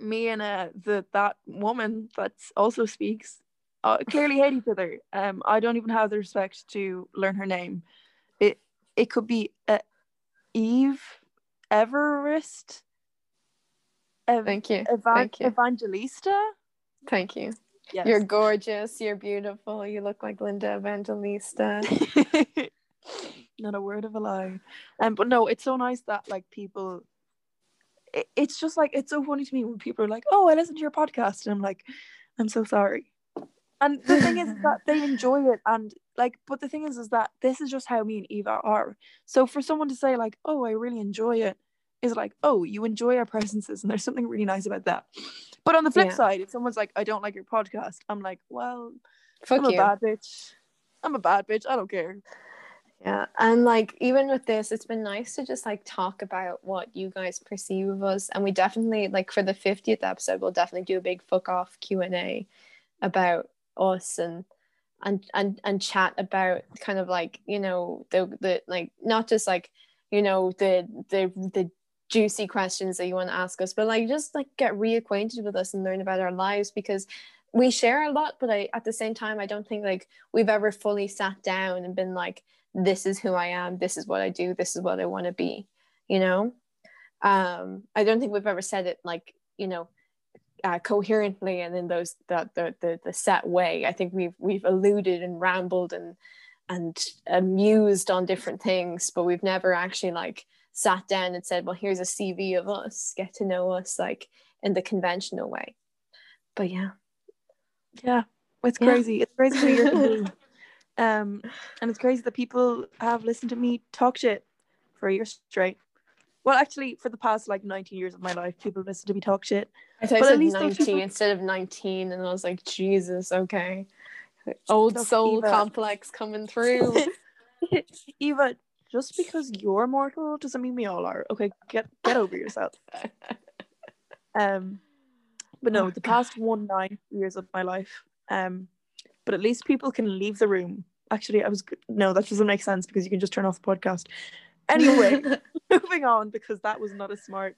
[0.00, 3.40] me and uh, the that woman that also speaks
[3.84, 4.98] uh, clearly hate each other.
[5.12, 7.82] Um, I don't even have the respect to learn her name.
[8.96, 9.78] It could be uh,
[10.52, 11.02] Eve
[11.70, 12.82] Everest.
[14.26, 14.84] Ev- Thank you.
[14.88, 15.46] Evan- Thank you.
[15.46, 16.50] Evangelista.
[17.08, 17.52] Thank you.
[17.92, 18.06] Yes.
[18.06, 19.00] You're gorgeous.
[19.00, 19.86] You're beautiful.
[19.86, 21.82] You look like Linda Evangelista.
[23.58, 24.58] not a word of a lie.
[25.00, 27.02] Um, but no, it's so nice that like people.
[28.12, 30.54] It, it's just like it's so funny to me when people are like, "Oh, I
[30.54, 31.84] listened to your podcast," and I'm like,
[32.38, 33.12] "I'm so sorry."
[33.84, 37.08] And the thing is that they enjoy it, and like, but the thing is, is
[37.10, 38.96] that this is just how me and Eva are.
[39.26, 41.56] So for someone to say like, "Oh, I really enjoy it,"
[42.02, 45.06] is like, "Oh, you enjoy our presences," and there's something really nice about that.
[45.64, 46.14] But on the flip Yeah.
[46.14, 48.92] side, if someone's like, "I don't like your podcast," I'm like, "Well,
[49.44, 50.52] Fuck I'm a bad bitch.
[51.02, 51.66] I'm a bad bitch.
[51.68, 52.16] I don't care."
[53.04, 56.88] Yeah, and like even with this, it's been nice to just like talk about what
[56.96, 60.86] you guys perceive of us, and we definitely like for the fiftieth episode, we'll definitely
[60.86, 62.46] do a big fuck off Q and A
[63.02, 64.44] about us and
[65.02, 69.46] and and and chat about kind of like you know the the like not just
[69.46, 69.70] like
[70.10, 71.70] you know the the the
[72.08, 75.56] juicy questions that you want to ask us, but like just like get reacquainted with
[75.56, 77.06] us and learn about our lives because
[77.52, 80.48] we share a lot, but I at the same time I don't think like we've
[80.48, 82.42] ever fully sat down and been like
[82.74, 85.26] this is who I am, this is what I do, this is what I want
[85.26, 85.66] to be,
[86.08, 86.52] you know?
[87.22, 89.88] Um, I don't think we've ever said it like, you know,
[90.64, 93.86] uh, coherently and in those the, the the the set way.
[93.86, 96.16] I think we've we've alluded and rambled and
[96.68, 101.76] and amused on different things, but we've never actually like sat down and said, well,
[101.76, 104.28] here's a CV of us, get to know us like
[104.62, 105.74] in the conventional way.
[106.56, 106.90] But yeah.
[108.02, 108.22] Yeah,
[108.64, 108.86] it's Yeah.
[108.86, 109.20] crazy.
[109.20, 110.32] It's crazy what you can do.
[110.96, 111.42] Um,
[111.82, 114.44] and it's crazy that people have listened to me talk shit
[114.94, 115.78] for a year straight.
[116.44, 119.20] Well, actually, for the past like 19 years of my life, people listen to me
[119.20, 119.70] talk shit.
[120.02, 122.44] I thought But at said least those 90 people- instead of 19, and I was
[122.44, 123.86] like, Jesus, okay.
[124.68, 125.48] Old Look, soul Eva.
[125.50, 126.94] complex coming through.
[128.20, 128.56] Eva,
[128.92, 131.24] just because you're mortal doesn't mean we all are.
[131.30, 132.72] Okay, get get over yourself.
[134.36, 134.80] Um,
[135.62, 138.02] but no, Oh, the past one nine years of my life.
[138.28, 138.66] Um,
[139.24, 140.84] but at least people can leave the room.
[141.10, 143.66] Actually, I was no, that doesn't make sense because you can just turn off the
[143.76, 144.06] podcast.
[144.68, 145.22] Anyway,
[145.70, 147.56] moving on because that was not a smart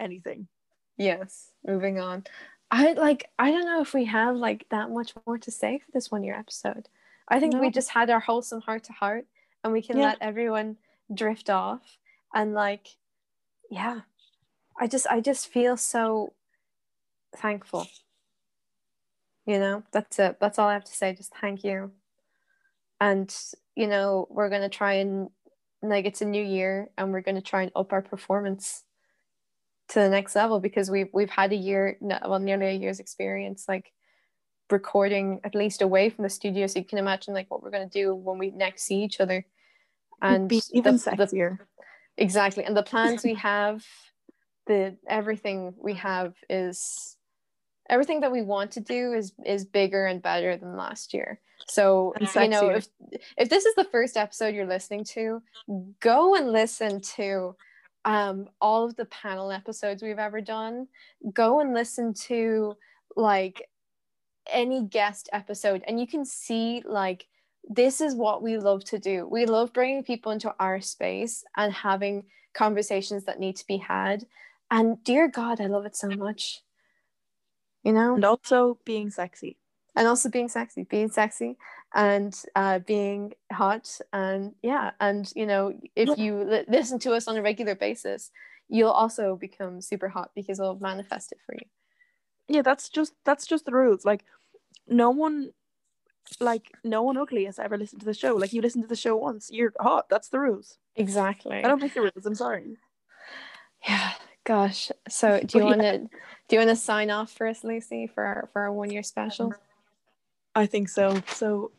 [0.00, 0.48] anything.
[0.96, 2.24] yes, moving on.
[2.70, 5.90] I like, I don't know if we have like that much more to say for
[5.92, 6.88] this one year episode.
[7.28, 9.26] I think we just had our wholesome heart to heart
[9.62, 10.04] and we can Yeah.
[10.06, 10.76] let everyone
[11.12, 11.98] drift off
[12.34, 12.88] and like,
[13.70, 14.00] yeah,
[14.80, 16.32] I just, I just feel so
[17.36, 17.86] thankful.
[19.46, 20.38] You know, that's it.
[20.40, 21.14] That's all I have to say.
[21.14, 21.90] Just thank you.
[23.00, 23.34] And,
[23.74, 25.28] you know, we're going to try and,
[25.82, 28.84] like, it's a new year and we're going to try and up our performance
[29.88, 33.64] to the next level because we've, we've had a year, well, nearly a year's experience,
[33.68, 33.92] like,
[34.70, 36.66] recording at least away from the studio.
[36.66, 39.20] So you can imagine, like, what we're going to do when we next see each
[39.20, 39.44] other.
[40.22, 41.58] And Be even the- the- sexier.
[42.16, 43.84] exactly and the plans we have
[44.66, 47.16] the everything we have is
[47.90, 52.12] everything that we want to do is is bigger and better than last year so
[52.42, 52.86] you know if
[53.36, 55.42] if this is the first episode you're listening to
[56.00, 57.54] go and listen to
[58.04, 60.86] um all of the panel episodes we've ever done
[61.32, 62.74] go and listen to
[63.16, 63.68] like
[64.50, 67.26] any guest episode and you can see like
[67.68, 69.26] this is what we love to do.
[69.26, 74.26] We love bringing people into our space and having conversations that need to be had.
[74.70, 76.60] And dear God, I love it so much.
[77.82, 79.56] You know, And also being sexy.
[79.94, 81.56] And also being sexy, being sexy
[81.94, 83.98] and uh, being hot.
[84.12, 88.30] And yeah, and you know, if you li- listen to us on a regular basis,
[88.68, 91.66] you'll also become super hot because we'll manifest it for you.
[92.48, 94.04] Yeah, that's just that's just the rules.
[94.04, 94.24] Like
[94.88, 95.52] no one
[96.40, 98.34] like no one ugly has ever listened to the show.
[98.34, 100.08] Like you listen to the show once, you're hot.
[100.08, 100.78] That's the rules.
[100.96, 101.58] Exactly.
[101.58, 102.76] I don't make the rules, I'm sorry.
[103.86, 104.12] Yeah,
[104.44, 104.90] gosh.
[105.08, 108.24] So do you want to do you want to sign off for us, Lucy, for
[108.24, 109.52] our for our one year special?
[110.54, 111.22] I think so.
[111.28, 111.72] So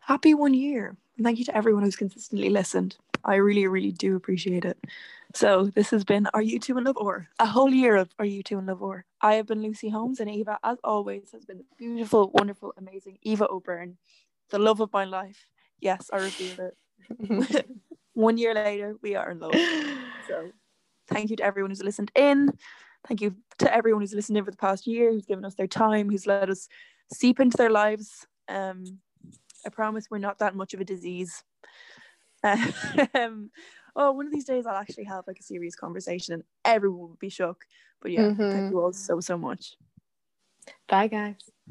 [0.00, 0.96] happy one year.
[1.16, 2.96] And thank you to everyone who's consistently listened.
[3.24, 4.78] I really, really do appreciate it.
[5.34, 7.28] So this has been Are You Two in Love Or?
[7.38, 9.04] A whole year of Are You Two in Love Or?
[9.20, 13.18] I have been Lucy Holmes and Eva, as always, has been the beautiful, wonderful, amazing
[13.22, 13.96] Eva O'Byrne,
[14.50, 15.46] the love of my life.
[15.80, 17.66] Yes, I revealed it.
[18.14, 19.54] One year later, we are in love.
[20.28, 20.52] So
[21.08, 22.50] thank you to everyone who's listened in.
[23.08, 25.66] Thank you to everyone who's listened in for the past year, who's given us their
[25.66, 26.68] time, who's let us
[27.12, 28.26] seep into their lives.
[28.48, 29.00] Um,
[29.66, 31.42] I promise we're not that much of a disease.
[33.14, 33.50] Um,
[33.96, 37.16] oh, one of these days I'll actually have like a serious conversation and everyone will
[37.18, 37.64] be shook.
[38.02, 38.52] But yeah, Mhm.
[38.52, 39.76] thank you all so so much.
[40.88, 41.54] Bye, guys.